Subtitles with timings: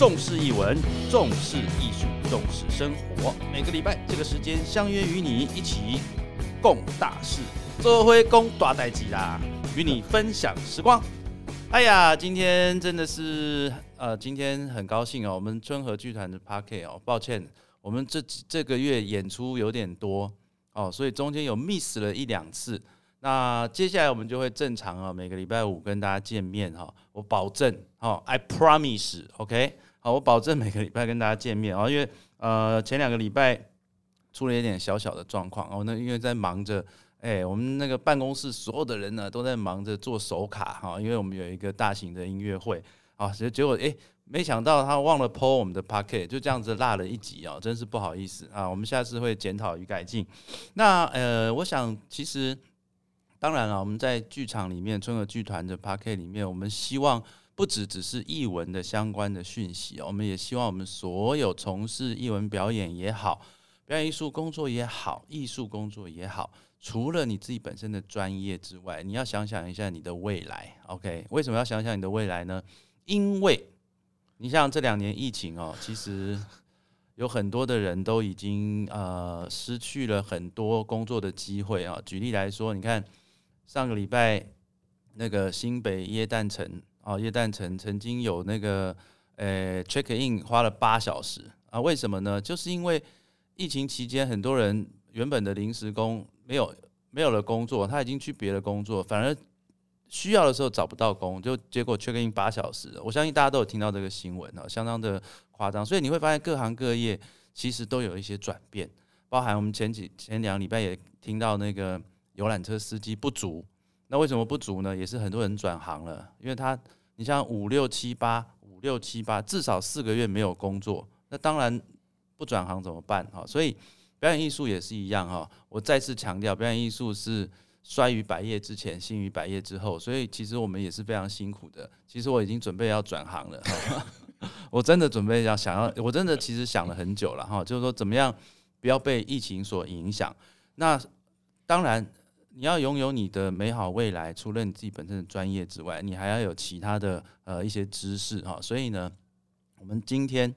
[0.00, 0.74] 重视译文，
[1.10, 3.34] 重视艺术，重视生活。
[3.52, 6.00] 每个礼拜这个时间相约与你一起
[6.62, 7.42] 共大事，
[7.82, 9.38] 做回公大代志啦，
[9.76, 11.02] 与你分享时光。
[11.70, 17.46] 哎呀，今天真的是呃，今天很高兴哦，我们春和剧团的 p a r k e 哦，抱歉，
[17.82, 20.32] 我们这这个月演出有点多
[20.72, 22.80] 哦，所以中间有 miss 了一两次。
[23.18, 29.76] 那接下来我们就会正常啊，每个礼拜五跟大家见面哈，我保证哈，I promise，OK。
[30.02, 33.68] 好，我保证每个礼拜跟大家见面啊，因为呃前两个礼拜
[34.32, 36.82] 出了一点小小的状况哦，那因为在忙着，
[37.20, 42.82] 哎，我们那个办公室所有的人呢都在忙着做手卡哈，因为我们有一个大型的音乐会
[43.16, 50.26] 啊，结结果哎，没想到他忘了 PO 我们的 packet，就这样子落了一集啊，真是不好意思啊，我们下次会检讨与改进。
[50.72, 52.56] 那呃，我想其实
[53.38, 57.22] 当然了，我们在剧场里面春和剧团的 packet 里面，我们希望。
[57.60, 63.38] 不只只是译文的相关的讯息我们也希望我们所有从事译文表演也好，
[63.84, 66.50] 表演艺术工作也好，艺术工作也好，
[66.80, 70.74] 除了你自己本身的专业之外，你要想想一下你的未来。
[70.86, 72.62] OK，为什么要想想你的未来呢？
[73.04, 73.62] 因为
[74.38, 76.40] 你像这两年疫情哦，其实
[77.16, 82.00] 有很多的人都已经呃失去了很多工作的机会啊。
[82.06, 83.04] 举例来说，你看
[83.66, 84.46] 上个礼拜
[85.12, 86.80] 那个新北耶诞城。
[87.10, 88.96] 哦，叶诞城曾经有那个
[89.34, 91.80] 呃 check in 花了八小时啊？
[91.80, 92.40] 为什么呢？
[92.40, 93.02] 就是因为
[93.56, 96.72] 疫情期间，很多人原本的临时工没有
[97.10, 99.36] 没有了工作，他已经去别的工作，反而
[100.06, 102.96] 需要的时候找不到工，就结果 check in 八小时。
[103.02, 105.84] 我相信大家都有听到这个新闻啊，相当的夸张。
[105.84, 107.18] 所以你会发现各行各业
[107.52, 108.88] 其实都有一些转变，
[109.28, 112.00] 包含我们前几前两礼拜也听到那个
[112.34, 113.64] 游览车司机不足。
[114.12, 114.96] 那为什么不足呢？
[114.96, 116.76] 也是很多人转行了，因为他，
[117.20, 121.78] 你像五六七八五六七八，至少四个月没有工作，那当然
[122.38, 123.22] 不转行怎么办？
[123.26, 123.76] 哈，所以
[124.18, 125.46] 表演艺术也是一样哈。
[125.68, 127.46] 我再次强调，表演艺术是
[127.82, 131.90] 衰于百业之前，兴于百业之后，所以其实我们也是非常辛苦的。
[132.06, 133.62] 其实我已经准备要转行了，
[134.72, 138.34] 我真的准备要想要，我真的其实想了很久了哈，就是说怎么样
[138.80, 140.34] 不要被疫情所影响。
[140.76, 140.98] 那
[141.66, 142.10] 当然。
[142.52, 148.58] 你要拥有你的美好未来，除了你自己本身的专业之外，你还要有其他的呃一些知识哈。
[148.60, 149.10] 所以呢，
[149.78, 150.52] 我们今天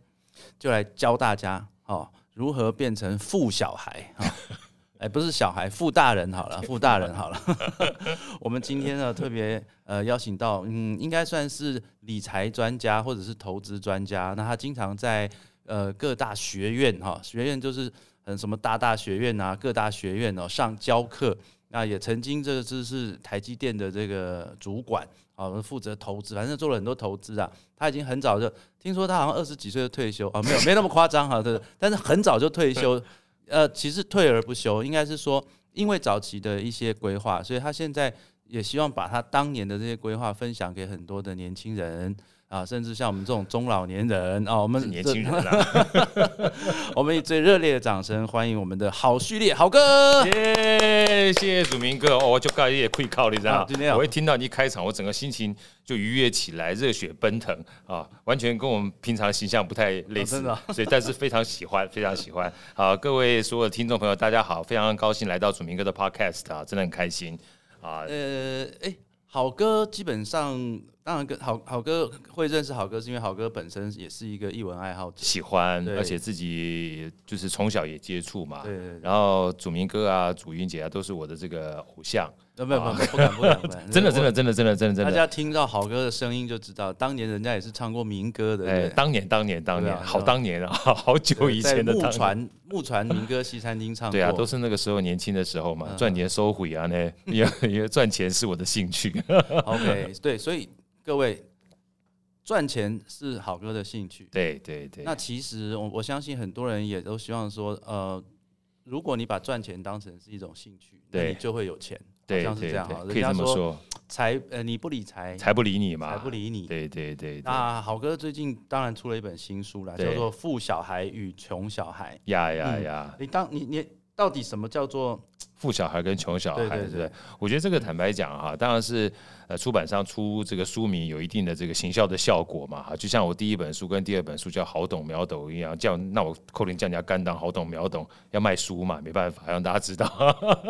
[0.57, 4.25] 就来教大家哦如何变成富小孩哈。
[4.97, 7.39] 哎，不是小孩，富大人好了，富大人好了。
[8.41, 14.33] 我们今天呢特别呃邀请到嗯，应该算是理财专家或者是投资专家。
[14.35, 15.29] 那他经常在
[15.65, 17.91] 呃各大学院哈，学院就是
[18.23, 21.37] 嗯什么大大学院啊，各大学院哦上教课。
[21.73, 27.51] 那也曾经这个是台积电的这个主管啊，负责投资，反正做了很多投资啊。
[27.75, 28.47] 他已经很早就
[28.79, 31.59] 听说他好像二十几岁就退休啊，没有没那么夸张哈，对。
[31.79, 33.01] 但是很早就退休，
[33.47, 38.13] 呃，其实退而不休，应该是说因为早期的一些规划，所以他现在
[38.45, 42.15] 也希望把他当年的这些规划分享给很多的年轻人。
[42.53, 45.43] 啊，甚至像我们这种中老年人啊，我们年轻人，
[46.95, 51.33] 我们以最热烈的掌声欢迎我们的好序列好哥，耶！
[51.33, 53.65] 谢谢祖明哥哦，就盖也可以靠你知道
[53.97, 62.53] 我一听到你一开场，我整个心情就愉悦起来，热血奔腾啊，完全跟我们平常的形象不太类似， 所以但是非常喜欢，非常喜欢。
[62.75, 67.35] 好，各位所有的听众朋友，大家好，非常高兴来到祖明哥的 Podcast 啊，真的很开心
[67.81, 68.05] 啊。
[68.07, 70.79] 呃，哎，好哥基本上。
[71.05, 78.61] 当然，跟好好哥会认识好哥，是因为好哥本身也是一个译文爱好者，喜欢，而且自己就是从小也接触嘛。
[78.63, 78.73] 对。
[79.01, 82.31] 然后祖明哥啊，祖云姐啊，都是我的这个偶像。
[82.55, 83.83] 没有没有，不敢不敢不敢。
[83.91, 85.05] 真的真的真的真的真的真的。
[85.05, 88.69] 大家听到好哥的声音就知道，当年人家也是唱过民歌的。
[88.69, 91.91] 哎，当年当年当年，好当年啊，好久以前的。
[91.91, 94.09] 木船木船民歌西餐厅唱。
[94.09, 99.11] 对啊，都是那个时候年轻的时候嘛，赚钱收回啊，那 因为因为赚钱是我的兴趣。
[99.65, 100.69] OK，对，所以。
[101.05, 101.45] 各位，
[102.45, 104.27] 赚钱是好哥的兴趣。
[104.31, 105.03] 对对对。
[105.03, 108.23] 那其实我我相信很多人也都希望说，呃，
[108.85, 111.99] 如果你把赚钱当成是一种兴趣，那你就会有钱。
[112.25, 113.03] 对，像是这样哈。
[113.03, 113.77] 可以这么说。
[114.07, 116.13] 财呃，你不理财，财不理你嘛。
[116.13, 116.67] 财不理你。
[116.67, 117.41] 对对对。
[117.41, 122.15] 那好哥最近当然出了一本新书了，叫做《富小孩与穷小孩》。
[122.31, 123.15] 呀呀呀！
[123.19, 123.85] 你当你你
[124.15, 125.21] 到底什么叫做？
[125.63, 127.09] 富小孩跟穷小孩，对不对？
[127.39, 129.09] 我觉得这个坦白讲哈，当然是
[129.47, 132.93] 呃出版商出这个书名有一定的这个行销的效果嘛哈。
[132.97, 140.05] 就像我第一本书跟第二本书叫好懂秒懂一样，叫那我扣零降价干当好懂秒懂要卖书嘛，没办法让大家知道。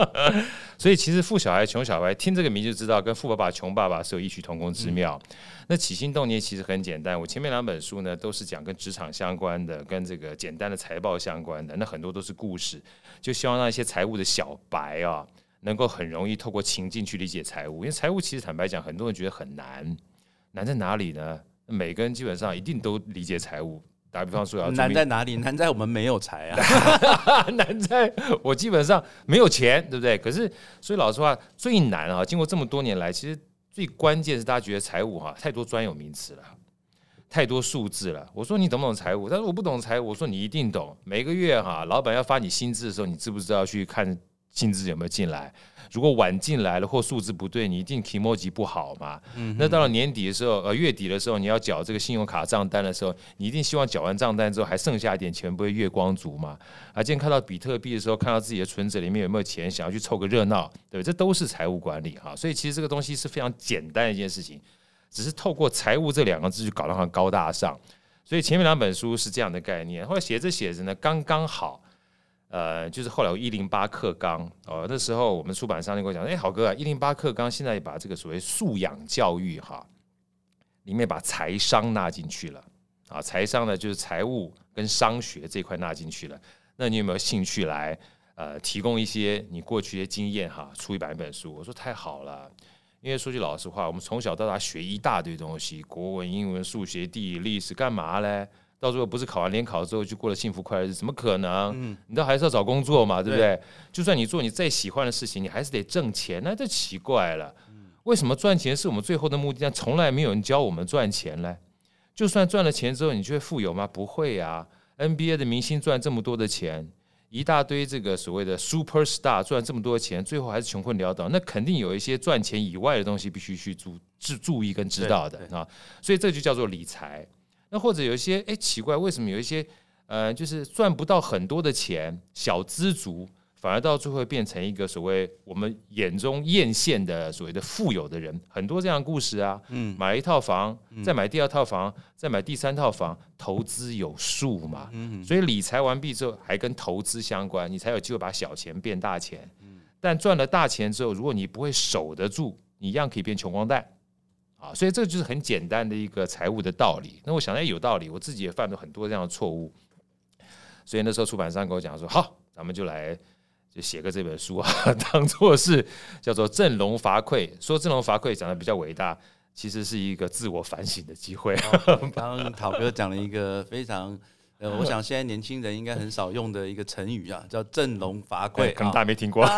[0.78, 5.20] 所以其实富小孩穷小孩听这个名就知道，跟富爸爸穷爸爸是有异曲同工之妙。
[5.68, 12.80] 那起心动念其实很简单，我前面两本书呢都是讲跟职场相关的，跟这个简单的财报相关的，那很多都是故事，
[13.22, 14.83] 就希望让一些财务的小白。
[14.84, 15.26] 来啊，
[15.62, 19.96] 能够很容易透过情境去理解财务，因为财务其实坦白讲，很多人觉得很难，
[20.52, 21.40] 难在哪里呢？
[21.66, 23.82] 每个人基本上一定都理解财务。
[24.12, 25.38] 打比方说，要难在哪里？
[25.38, 27.50] 难在我们没有财啊！
[27.56, 28.14] 难在
[28.44, 30.18] 我基本上没有钱，对不对？
[30.18, 30.52] 可是，
[30.82, 32.24] 所以老实话，最难啊！
[32.24, 33.40] 经过这么多年来，其实
[33.72, 36.44] 最关键是大家觉得财务哈太多专有名词了，
[37.28, 38.30] 太多数字了。
[38.36, 39.28] 我说你懂不懂财务？
[39.28, 40.10] 他说我不懂财务。
[40.10, 40.96] 我说你一定懂。
[41.04, 44.16] 每个月哈，老板要发你薪资的时候，你知不知道去看？
[44.54, 45.54] 薪资有没有进来？
[45.92, 49.22] 如果晚进来了或数字不对，你一定提莫级不好嘛。
[49.58, 56.58] 那到了年底的时候，呃，月底的时候，你要缴这个信用卡账单的时候，你一定希望缴完账单之后还剩下一点钱，不会月光族嘛？
[56.94, 62.36] 啊，今天看到比特币的时候，看到自己的存折里面有没有钱，想要去凑个热闹，对这都是财务管理哈。
[62.36, 64.60] 所以其实这个东西是非常简单的一件事情，
[65.12, 67.80] 只是透过财务这两个字就搞得很高大上。
[68.26, 71.83] 所以前面两本书是这样的概念，后来写着写着呢，刚刚好。
[72.54, 79.84] 呃，就是后来有一零八课纲哦，那时候我们出版商就跟我讲，哎，好哥啊，一零八课纲现在把这个所谓素养教育哈，
[80.84, 82.64] 里面把财商纳进去了
[83.10, 86.40] 啊，财商呢就是财务跟商学这块纳进去了，
[86.76, 87.98] 那你有没有兴趣来
[88.36, 91.56] 呃提供一些你过去的经验哈，出一百本书？
[91.56, 92.48] 我说太好了，
[93.02, 98.48] 因为说句老实话，我们从小到大学一大堆东西，国文、英文、数学、地理、历史，干嘛嘞？
[98.84, 100.96] 到最后不是考完联考之后就过了幸福快乐日子？
[100.96, 101.72] 怎么可能？
[101.74, 103.58] 嗯，你都还是要找工作嘛，对不对？
[103.94, 107.56] 就算你做你再喜欢的事情，你还是得挣钱，那就奇怪了。
[108.04, 109.60] 为什么赚钱是我们最后的目的？
[109.62, 111.56] 但从来没有人教我们赚钱呢？
[112.14, 113.88] 就算赚了钱之后，你就会富有吗？
[113.88, 114.68] 不会呀。
[114.98, 116.86] NBA 的明星赚这么多的钱，
[117.30, 121.30] 一大堆这个所谓的 super star 赚这么多钱，最后还是穷困潦倒。
[121.30, 125.66] 那肯定有一些赚钱以外的东西必须去注注注意跟知道的啊。
[126.02, 127.26] 所以这就叫做理财。
[127.74, 129.66] 那或者有一些哎奇怪，为什么有一些
[130.06, 138.40] 呃就是赚不到很多的钱，小资族反而到最后变成一个所谓我们眼中艳羡的所谓的富有的人？
[138.48, 153.84] 很多这样的故事啊，嗯，买了一套房，再买第二套房，再买第三套房，投资有数嘛，嗯，所以理财完毕之后还跟投资相关，你才有机会把小钱变大钱，嗯，但赚了大钱之后，如果你不会守得住，你一样可以变穷光蛋。
[154.64, 157.20] 啊，所以这就是很简单的一个财务的道理。
[157.26, 159.74] 那我想，哎，有道理，我自己也犯了很多这样的错误。
[160.86, 163.14] 所以那时候出版商跟我讲说：“好，咱们就来
[163.70, 164.70] 就写个这本书啊，
[165.12, 165.86] 当做是
[166.22, 167.50] 叫做振聋发聩。
[167.60, 169.18] 说振聋发聩讲的比较伟大，
[169.54, 171.58] 其实是一个自我反省的机会。
[172.16, 174.18] ”刚刚陶哥讲了一个非常。
[174.64, 179.46] 呃，我想现在年轻人应该很少用的一个成语啊，叫振聋发聩，可能大家没听过。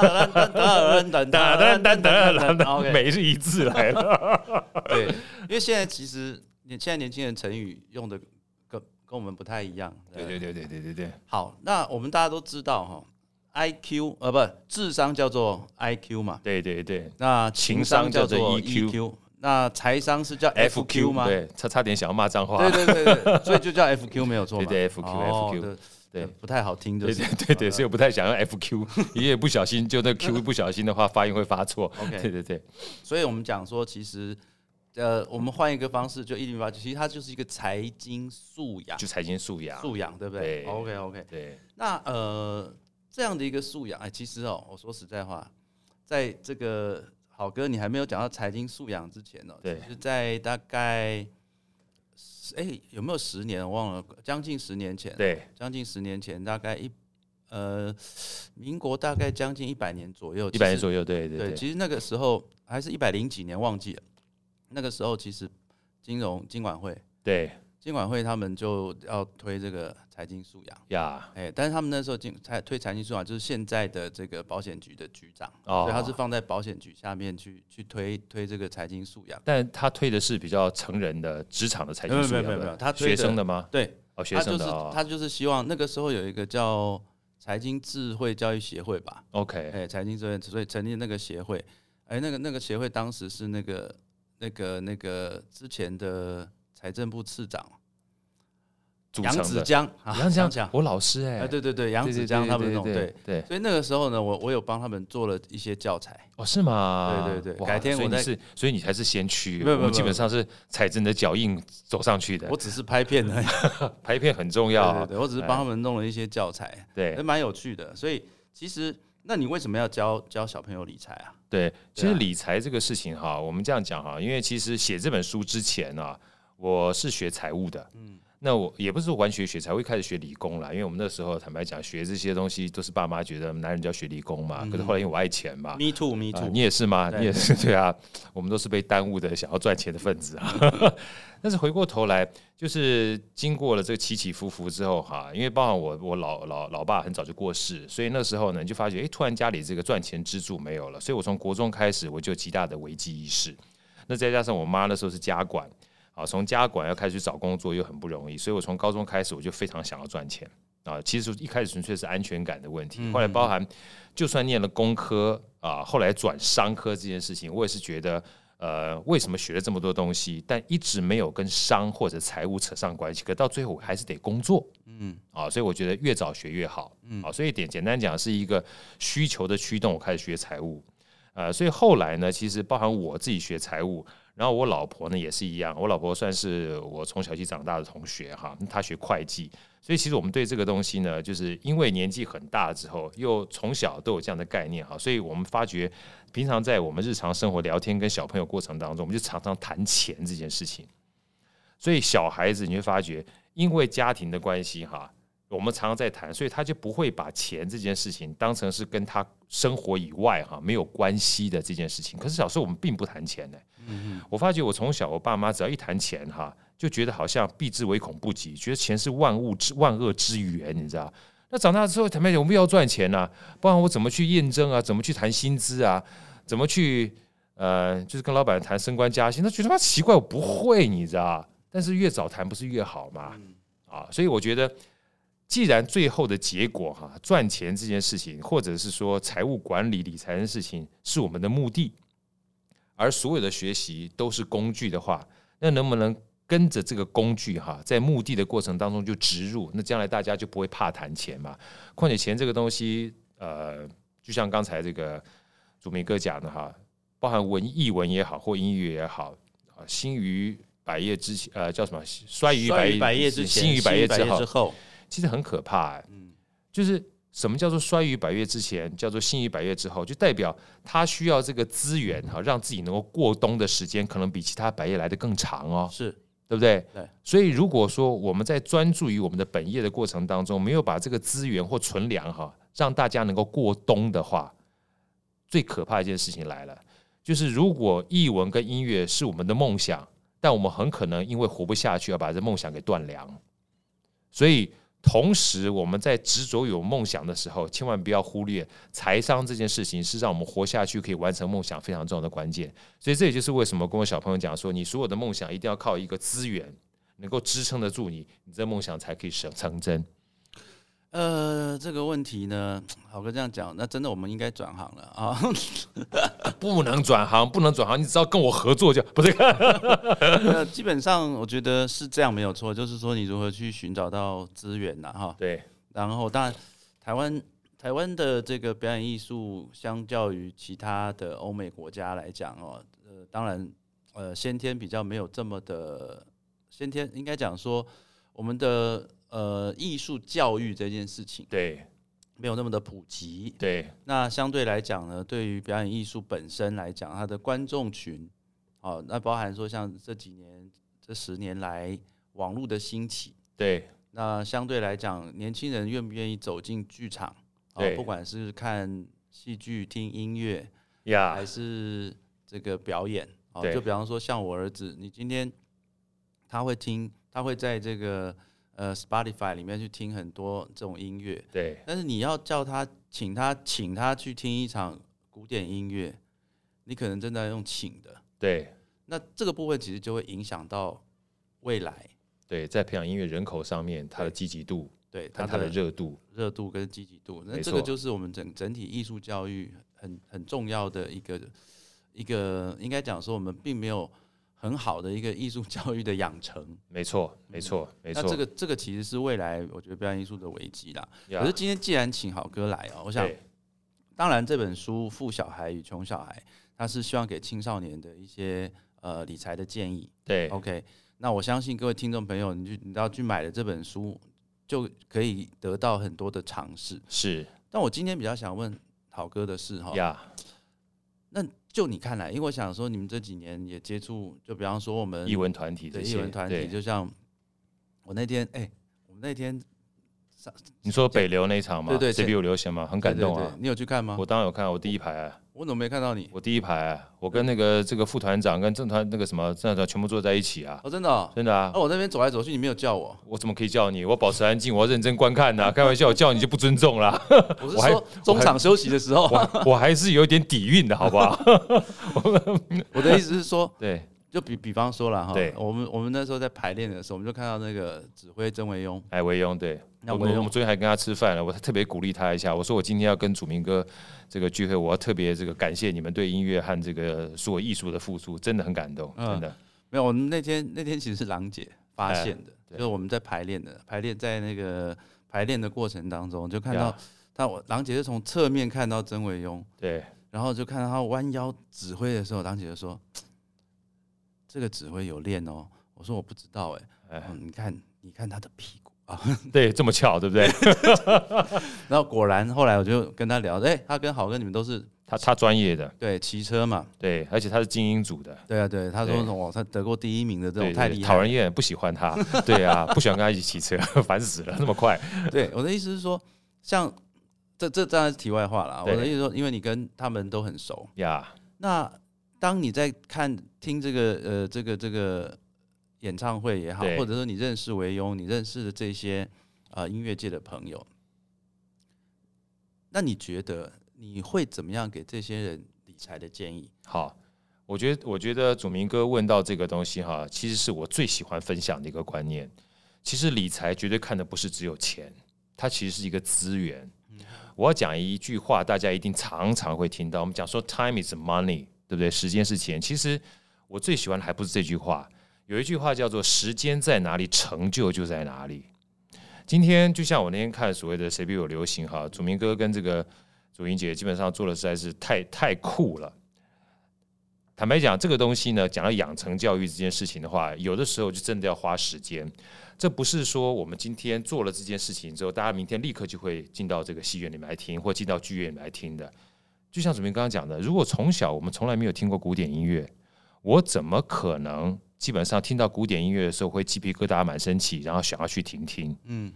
[2.92, 4.74] 每日一字来了。
[4.90, 5.06] 对，
[5.42, 8.19] 因为现在其实年现在年轻人成语用的
[8.68, 9.96] 跟跟我们不太一样。
[10.12, 11.12] 对对对对对对对。
[11.28, 13.04] 好，那我们大家都知道哈
[13.51, 16.40] ，I Q 呃不，智商叫做 I Q 嘛。
[16.42, 17.12] 对对对。
[17.19, 19.16] 那情商叫做 E Q。
[19.45, 21.27] 那财商是叫 FQ 吗？
[21.27, 22.68] 对，差差点想要骂脏话。
[22.71, 24.57] 对对对，所以就叫 FQ 没有错。
[24.57, 25.77] 对对，FQ FQ，
[26.12, 31.86] 对，不太好听，就是对对，所以我不太想用 FQ，因为不小心就那 Q 不小心的话，发音会发错。
[32.01, 32.59] OK，对对对，
[33.03, 34.36] 所以我们讲说，其实
[34.96, 41.60] 呃，我们换一个方式，就一零八九，其实它就是一个财经素养，就财经素养，素养对不对？OK OK，对。
[41.75, 42.75] 那呃，
[43.12, 45.48] 这样的一个素养，哎，其实哦，我说实在话，
[46.03, 47.03] 在这个。
[47.38, 49.54] 好哥，你还没有讲到财经素养之前呢。
[49.62, 51.27] 对，是在大概，
[52.56, 53.62] 哎，有没有十年？
[53.62, 55.13] 我忘了，将近十年前。
[55.18, 56.89] 对，将近十年前，大概一
[57.50, 57.94] 呃，
[58.54, 60.50] 民国大概将近一百年左右。
[60.51, 61.54] 一百年左右，对对对。
[61.54, 64.04] 其实那个时候还是一百零几年，忘记了。
[64.70, 65.50] 那个时候其实
[66.01, 66.98] 金融金管会。
[67.22, 67.51] 对。
[67.86, 79.39] 监管会他们就要推这个财经素养呀，哎，但是他们那时候经才推财经素养，就是现在的这个保险局的局长，所以他是放在保险局下面去去推推这个财经素养。
[79.46, 83.68] 但他推的是比较成人的职场的财经素养，没有没有没有，他学生的吗？
[83.72, 87.00] 对，哦，学生的，他就是希望那个时候有一个叫
[87.38, 91.63] 财经智慧教育协会吧，OK，哎，财经智慧，所以成立那个协会，
[92.06, 93.96] 哎，那个那个协会当时是那个
[94.39, 97.63] 那个那个之前的财政部次长。
[99.24, 107.24] 杨子江，杨子江，我老师哎，对对对，杨子江他们那种对对，所以那个时候呢，我我有帮他们做了一些教材哦，是吗？
[107.27, 108.22] 对对对，改天我再，
[108.55, 112.48] 所以你才是先驱，我们基本上是踩着你的脚印走上去的。
[112.50, 113.41] 我只是拍片的，
[114.03, 117.95] 拍片很重要，对对，我只是帮他们弄了一些教材，对，蛮有趣的。
[117.95, 118.93] 所以其实，
[119.24, 121.34] 那你为什么要教教小朋友理财啊？
[121.50, 126.19] 对，其实理财这个事情哈，我们这样讲哈，因为其实写这本书之前啊，
[126.57, 128.19] 我是学财务的，嗯。
[128.39, 134.68] 那我也不是完全学才会开始学理工啦，因为我们那时候坦白讲，学这些东西都是爸妈觉得男人就要学理工嘛。
[134.70, 137.10] 可是后来因为我爱钱嘛，me too，me too，你也是吗？
[137.18, 137.96] 你也是 对啊，
[138.34, 140.54] 我们都是被耽误的想要赚钱的分子啊。
[141.42, 142.27] 但是回过头来，
[142.58, 153.56] 就是经过了这个起起伏伏之后哈，因为包含我我老老老爸很早就过世，所以那时候呢就发觉，哎，突然家里这个赚钱支柱没有了，所以我从国中开始我就极大的危机意识。
[154.08, 155.70] 那再加上我妈那时候是家管。
[156.15, 160.50] 啊，从家管要开始找工作又很不容易，所以我从高中开始我就非常想要赚钱
[160.86, 161.00] 啊。
[161.01, 163.63] 其实一开始纯粹是安全感的问题，后来包含
[164.15, 168.24] 就算念了工科啊，后来转商科这件事情，我也是觉得
[168.60, 173.22] 呃，为什么学了这么多东西，但一直没有跟商或者财务扯上关系？
[173.25, 178.63] 可到最后我还是得工作，嗯啊，所以我觉得越早学越好，嗯啊，所以点简单讲是一个
[179.00, 180.81] 需求的驱动，我开始学财务，
[181.34, 184.05] 呃，所以后来呢，其实包含我自己学财务。
[184.36, 189.50] 然后我老婆呢也是一样，我老婆算是我从小一起长大的同学哈，她学会计，
[189.80, 195.89] 所以其实我们对这个东西呢，就是因为年纪很大之后，又从小都有这样的概念哈，所以我们发觉
[196.34, 200.86] 平常在我们日常生活聊天跟小朋友过程当中，我们就常常谈钱这件事情，
[201.80, 205.10] 所以小孩子你会发觉，因为家庭的关系哈。
[205.48, 212.20] 我们常常在谈，所以他就不会把钱这件事情当成是跟他生活以外哈没有关系的这件事情。
[212.20, 213.58] 可是小时候我们并不谈钱呢。
[213.88, 221.14] 嗯我发觉我从小我爸妈只要一谈钱哈，就觉得好像避之唯恐不及，觉得钱是万物之万恶之源，你知道？
[221.52, 223.30] 那长大之后，坦白讲，我们要赚钱呐，
[223.62, 224.82] 不然我怎么去验证啊？
[224.82, 226.04] 怎么去谈薪资啊？
[226.48, 227.16] 怎么去
[227.54, 229.44] 呃，就是跟老板谈升官加薪？
[229.44, 231.48] 他觉得他奇怪，我不会，你知道？
[231.70, 233.34] 但是越早谈不是越好嘛？
[233.86, 234.70] 啊，所以我觉得。
[235.48, 241.94] 既然最后的结果哈，赚钱这件事情，或者是说财务管理理财的事情是我们的目的，
[242.96, 245.25] 而所有的学习都是工具的话，
[245.60, 246.16] 那能不能
[246.48, 249.70] 跟着这个工具哈，在目的的过程当中就植入？
[249.74, 251.56] 那将来大家就不会怕谈钱嘛？
[251.94, 253.88] 况且钱这个东西，呃，
[254.24, 255.24] 就像刚才这个
[255.80, 256.74] 祖明哥讲的哈，
[257.20, 259.36] 包含文艺文也好，或音乐也好
[259.75, 262.04] 啊，兴于百业之前，呃，叫什么？
[262.04, 264.74] 衰于百业之前，兴于百业之后。
[265.15, 266.34] 其实很可怕，嗯，
[266.74, 270.53] 就是什么叫做衰于百月之前，叫做兴于百月之后，就代表
[270.84, 276.12] 他需要这个资源哈，让自己能够过冬的时间，可能比其他百业来的更长哦，是
[276.50, 276.86] 对不对？
[276.93, 277.07] 对。
[277.24, 284.53] 所以如果说我们在专注于我们的本业的过程当中，没有把这个资源或存粮哈，让大家能够过冬的话，
[285.48, 286.77] 最可怕一件事情来了，
[287.24, 290.05] 就是如果译文跟音乐是我们的梦想，
[290.41, 293.34] 但我们很可能因为活不下去，要把这梦想给断粮，
[294.29, 294.69] 所以。
[295.05, 302.74] 同时，我们在执着有梦想的时候，千万不要忽略财商这件事情，是让我们活下去、可以完成梦想非常重要的关键。
[303.00, 306.74] 所以，这也就是为什么跟我小朋友讲说，你所有的梦想一定要靠一个资源
[307.17, 310.03] 能够支撑得住你，你这梦想才可以成成真。
[311.15, 315.39] 呃，这个问题呢， 好哥这样讲，那真的我们应该转行了 啊！
[316.60, 319.31] 不能转行，不能转行，你只要跟我合作就 不是。
[320.19, 325.34] 呃，基本上我觉得是这样没有错，就是说你如何去寻找到资源呐，哈。
[325.39, 325.63] 对。
[325.93, 326.53] 然后，当然，
[327.00, 327.41] 台湾
[327.77, 333.72] 台湾的这个表演艺术，相较于其他的欧美国家来讲哦，呃，当然，
[334.12, 336.27] 呃，先天比较没有这么的
[336.69, 337.88] 先天，应该讲说
[338.34, 339.07] 我们的。
[339.36, 341.86] 呃，艺术教育这件事情，对，
[342.38, 343.54] 没有那么的普及。
[343.60, 348.30] 对，那相对来讲呢，对于表演艺术本身来讲，它的观众群，
[348.80, 352.00] 哦，那包含说像这几年、这十年来
[352.32, 357.36] 网络的兴起，对，那相对来讲，年轻人愿不愿意走进剧场？
[357.75, 360.65] 对，不管是看戏剧、听音乐
[361.04, 362.15] 呀，还是
[362.48, 365.51] 这个表演，哦，就比方说像我儿子，你今天
[366.48, 368.34] 他会听，他会在这个。
[368.75, 371.82] 呃，Spotify 里面去听很多这种音乐，对。
[371.88, 376.13] 但是你要叫他，请他，请他去听一场古典音乐，
[376.84, 378.22] 你可能真的要用请的。
[378.38, 378.74] 对。
[379.05, 381.01] 那这个部分其实就会影响到
[381.62, 382.10] 未来。
[382.48, 391.39] 对，在培养音乐人口上面，它的积极度，对，它的热度，热度跟积极度，那这个就是我们整整体艺术教育很很重要的一个
[392.12, 394.12] 一个，应该讲说我们并没有。
[394.65, 396.75] 很好的一个艺术教育的养成。
[396.89, 398.24] 没错，没错，没错。
[398.24, 401.07] 那这个这个其实是未来我觉得表演艺术的危机啦。
[401.29, 403.29] 可是今天既然请好哥来啊，我想，
[404.15, 406.43] 当然这本书《富小孩与穷小孩》，
[406.75, 410.10] 他是希望给青少年的一些呃理财的建议。
[410.24, 410.84] 对，OK。
[411.17, 414.19] 那我相信各位听众朋友，你去你要去买了这本书，
[414.67, 417.00] 就可以得到很多的尝试。
[417.07, 418.77] 是，但我今天比较想问
[419.10, 420.19] 好哥的是哈，呀，
[421.29, 421.45] 那
[421.75, 427.05] 就你看来，因为我想说，你们这几年也接触，就比方说我们艺文团体的译文团体，就像
[428.01, 428.72] 我那天，哎，
[429.08, 429.62] 我们那天
[430.38, 430.53] 上。
[430.84, 431.89] 你说北流那一场吗？
[431.89, 432.88] 对对，C B 有流行吗？
[432.88, 433.53] 很感动啊！
[433.60, 434.15] 你有去看吗？
[434.17, 435.38] 我当然有看，我第一排啊。
[435.57, 436.29] 我怎么没看到你？
[436.33, 440.77] 我第一排啊，我跟那个这个副团长跟正团那个什么正团长全部坐在一起啊。
[440.83, 441.71] 哦，真的，真的啊。
[441.74, 443.17] 那，我那边走来走去，你没有叫我。
[443.25, 444.03] 我怎么可以叫你？
[444.03, 445.71] 我保持安静，我要认真观看的。
[445.71, 447.17] 开玩笑，我叫你就不尊重啦。
[447.63, 449.31] 我是说中场休息的时候，
[449.65, 451.39] 我还是有点底蕴的，好不好？
[452.91, 454.05] 我的意思是说，对。
[454.36, 455.54] 就比比方说了哈，对。
[455.56, 463.88] 我们我们那时候在排练的时候，我们就看到那个指挥曾维庸，哎，维庸，对，那我们我们昨天还跟他吃饭了，我特别鼓励他一下，我说我今天要跟祖明哥
[464.27, 469.56] 这个聚会，我要特别这个感谢你们对音乐和这个所有艺术的付出，真的很感动，真的。
[469.89, 471.65] 没有，我们那天那天其实是郎姐
[471.96, 474.98] 发现的，就是我们在排练的，排练在那个
[475.30, 476.94] 排练的过程当中，就看到
[477.34, 483.00] 他，我郎姐是从侧面看到曾维庸，对，然后就看到他弯腰指挥的时候，郎姐就说。
[484.55, 486.77] 这个指挥有练哦，我说我不知道
[487.09, 489.19] 哎，你看你看他的屁股啊，
[489.51, 490.47] 对，这么巧，对不对？
[491.89, 504.97] 然后果然后来我就跟他聊，哎，他跟好哥你们都是他他专业的，对，骑车嘛，对，而且他是精英组的，对啊，对，他说哦，他得过第一名的这种太厉害，讨人厌，不喜欢他，对啊，不喜欢跟他一起骑车， 烦死了，那么快。
[505.31, 506.17] 对，我的意思是说，
[506.62, 506.89] 像
[507.57, 511.91] 这这当然是题外话了，我的意思说，因为你跟他们都很熟呀，那。
[512.39, 515.38] 当你在看听这个呃这个这个
[516.01, 519.27] 演唱会也好，或者说你认识维庸，你认识的这些
[519.72, 520.86] 啊音乐界的朋友，
[522.89, 526.70] 那你觉得你会怎么样给这些人理财的建议？
[526.86, 527.18] 好，
[527.65, 532.50] 我觉得我觉得祖明哥问到这个东西哈，其实是我最喜欢分享的一个观念。
[533.01, 535.12] 其实理财绝对看的不是只有钱，
[535.56, 536.89] 它其实是一个资源。
[537.56, 541.65] 我要讲一句话，大家一定常常会听到，我们讲说 “time is money”。
[541.88, 542.10] 对不对？
[542.10, 542.80] 时间是钱。
[542.80, 543.20] 其实
[543.68, 545.08] 我最喜欢的还不是这句话，
[545.48, 548.66] 有一句话叫做“时间在哪里，成就就在哪里”。
[549.46, 553.05] 今天就像我那天看所谓的“谁比我流行”哈，祖明哥跟这个
[553.53, 556.12] 祖英姐基本上做的实在是太太酷了。
[557.55, 562.29] 坦白讲，这个东西呢，讲到养成教育这件事情的话，有的时候就真的要花时间。
[562.77, 569.09] 这不是说我们今天做了这件事情之后，大家明天立刻就会进到这个戏院里面来听，或进到剧院里面来听的。
[569.75, 572.90] 就像主编刚刚讲的，如果从小我们从来没有听过古典音乐，
[573.42, 578.96] 我怎么可能基本上听到古典音乐的时候会鸡皮疙瘩满身起，然后想要去听听？
[579.03, 579.33] 嗯，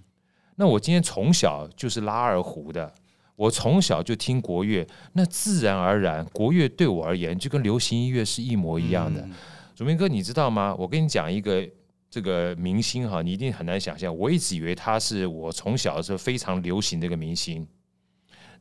[0.55, 2.89] 那我今天从小就是拉二胡的，
[3.35, 9.27] 我从小就听国乐，那自然而然国乐对我而言就跟流行音乐是一模一样的。
[9.75, 10.73] 主编哥，你知道吗？
[10.79, 11.69] 我跟你讲一个
[12.09, 17.67] 这个明星哈，你一定很难想象，我一直以为他是我从小的时候非常流行的一个明星，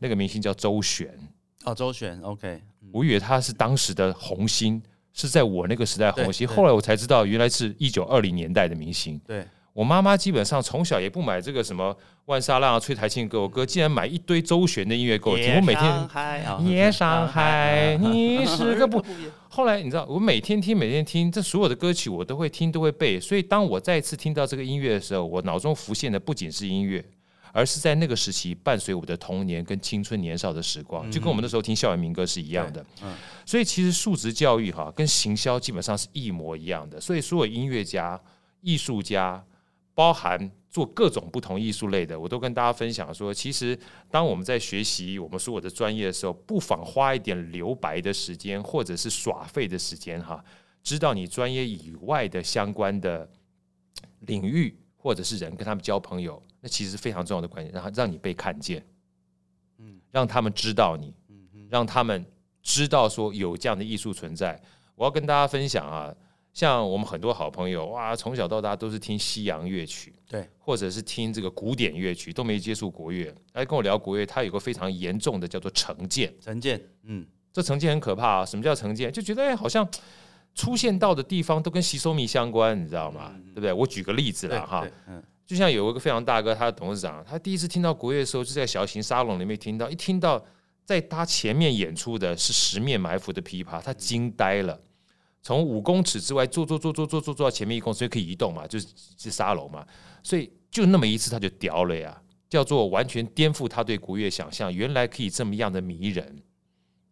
[0.00, 1.16] 那个明星叫周璇。
[1.64, 2.60] 哦，周璇，OK，
[2.92, 4.80] 我以为他是当时的红星，
[5.12, 6.46] 是在我那个时代红星。
[6.46, 9.20] 后来我才知道，原来是一九二零年代的明星。
[9.26, 9.44] 对
[9.74, 15.54] 我妈妈基本上从小也不买这个什么万沙浪、啊、崔台庆给我哥，竟然买一堆周璇的音乐给我听。
[15.54, 19.04] 我每天夜上海，你是个不。
[19.48, 23.20] 后来你知道，我每天听，每天听，这所有的歌曲我都会听，都会背。
[23.20, 27.04] 所以当我再次听到这个音乐的时候，我脑中浮现的不仅是音乐。
[27.52, 32.84] 而是在那个时期伴随我的童年跟青春年少的时光，就跟我们那时候听校园民歌是一样的。
[33.02, 33.14] 嗯，
[33.46, 37.00] 所以其实数值教育哈跟行销基本上是一模一样的。
[37.00, 38.20] 所以所有音乐家、
[38.60, 39.44] 艺术家，
[39.94, 43.76] 包含做各种不同艺术类的，我都跟大家分享说，其实
[44.10, 50.44] 当我们在学习我们所有的专业的时候，不妨花一点留白的时间，或者是耍废的时间哈，
[50.82, 53.28] 知道你专业以外的相关的
[54.20, 56.40] 领域或者是人，跟他们交朋友。
[56.68, 58.84] 那其实非常重要的关键，让让你被看见，
[59.78, 62.22] 嗯，让他们知道你，嗯让他们
[62.62, 64.60] 知道说有这样的艺术存在。
[64.94, 66.14] 我要跟大家分享啊，
[66.52, 73.34] 像我们很多好朋友哇，从小到大都是听西洋乐曲，对，或者是听这个古典乐曲，都没接触国乐。
[73.54, 78.44] 来跟我聊国乐，他有个非常严重的叫做成见，成见，嗯，这成见很可怕啊。
[78.44, 79.10] 什么叫成见？
[79.10, 79.88] 就觉得哎，好像
[80.54, 83.32] 出现到的地方都跟吸收米相关，你知道吗？
[83.48, 83.72] 对不对？
[83.72, 85.22] 我举个例子了哈，嗯。
[85.48, 90.44] 就像有一个非常大哥，他的董事长，他第一次听到国乐的时候，就在小型沙龙里面听到，一听到
[90.84, 94.78] 在他前面演出的是十面埋伏的琵琶，他惊呆了。
[95.40, 99.86] 从五公尺之外坐坐坐坐坐坐坐到前面一公尺，所以可以移动嘛，就是是沙龙嘛，
[100.22, 106.36] 所以就那么一次他就屌了呀，叫做完全颠覆他对国乐想象，原来可以这么样的迷人。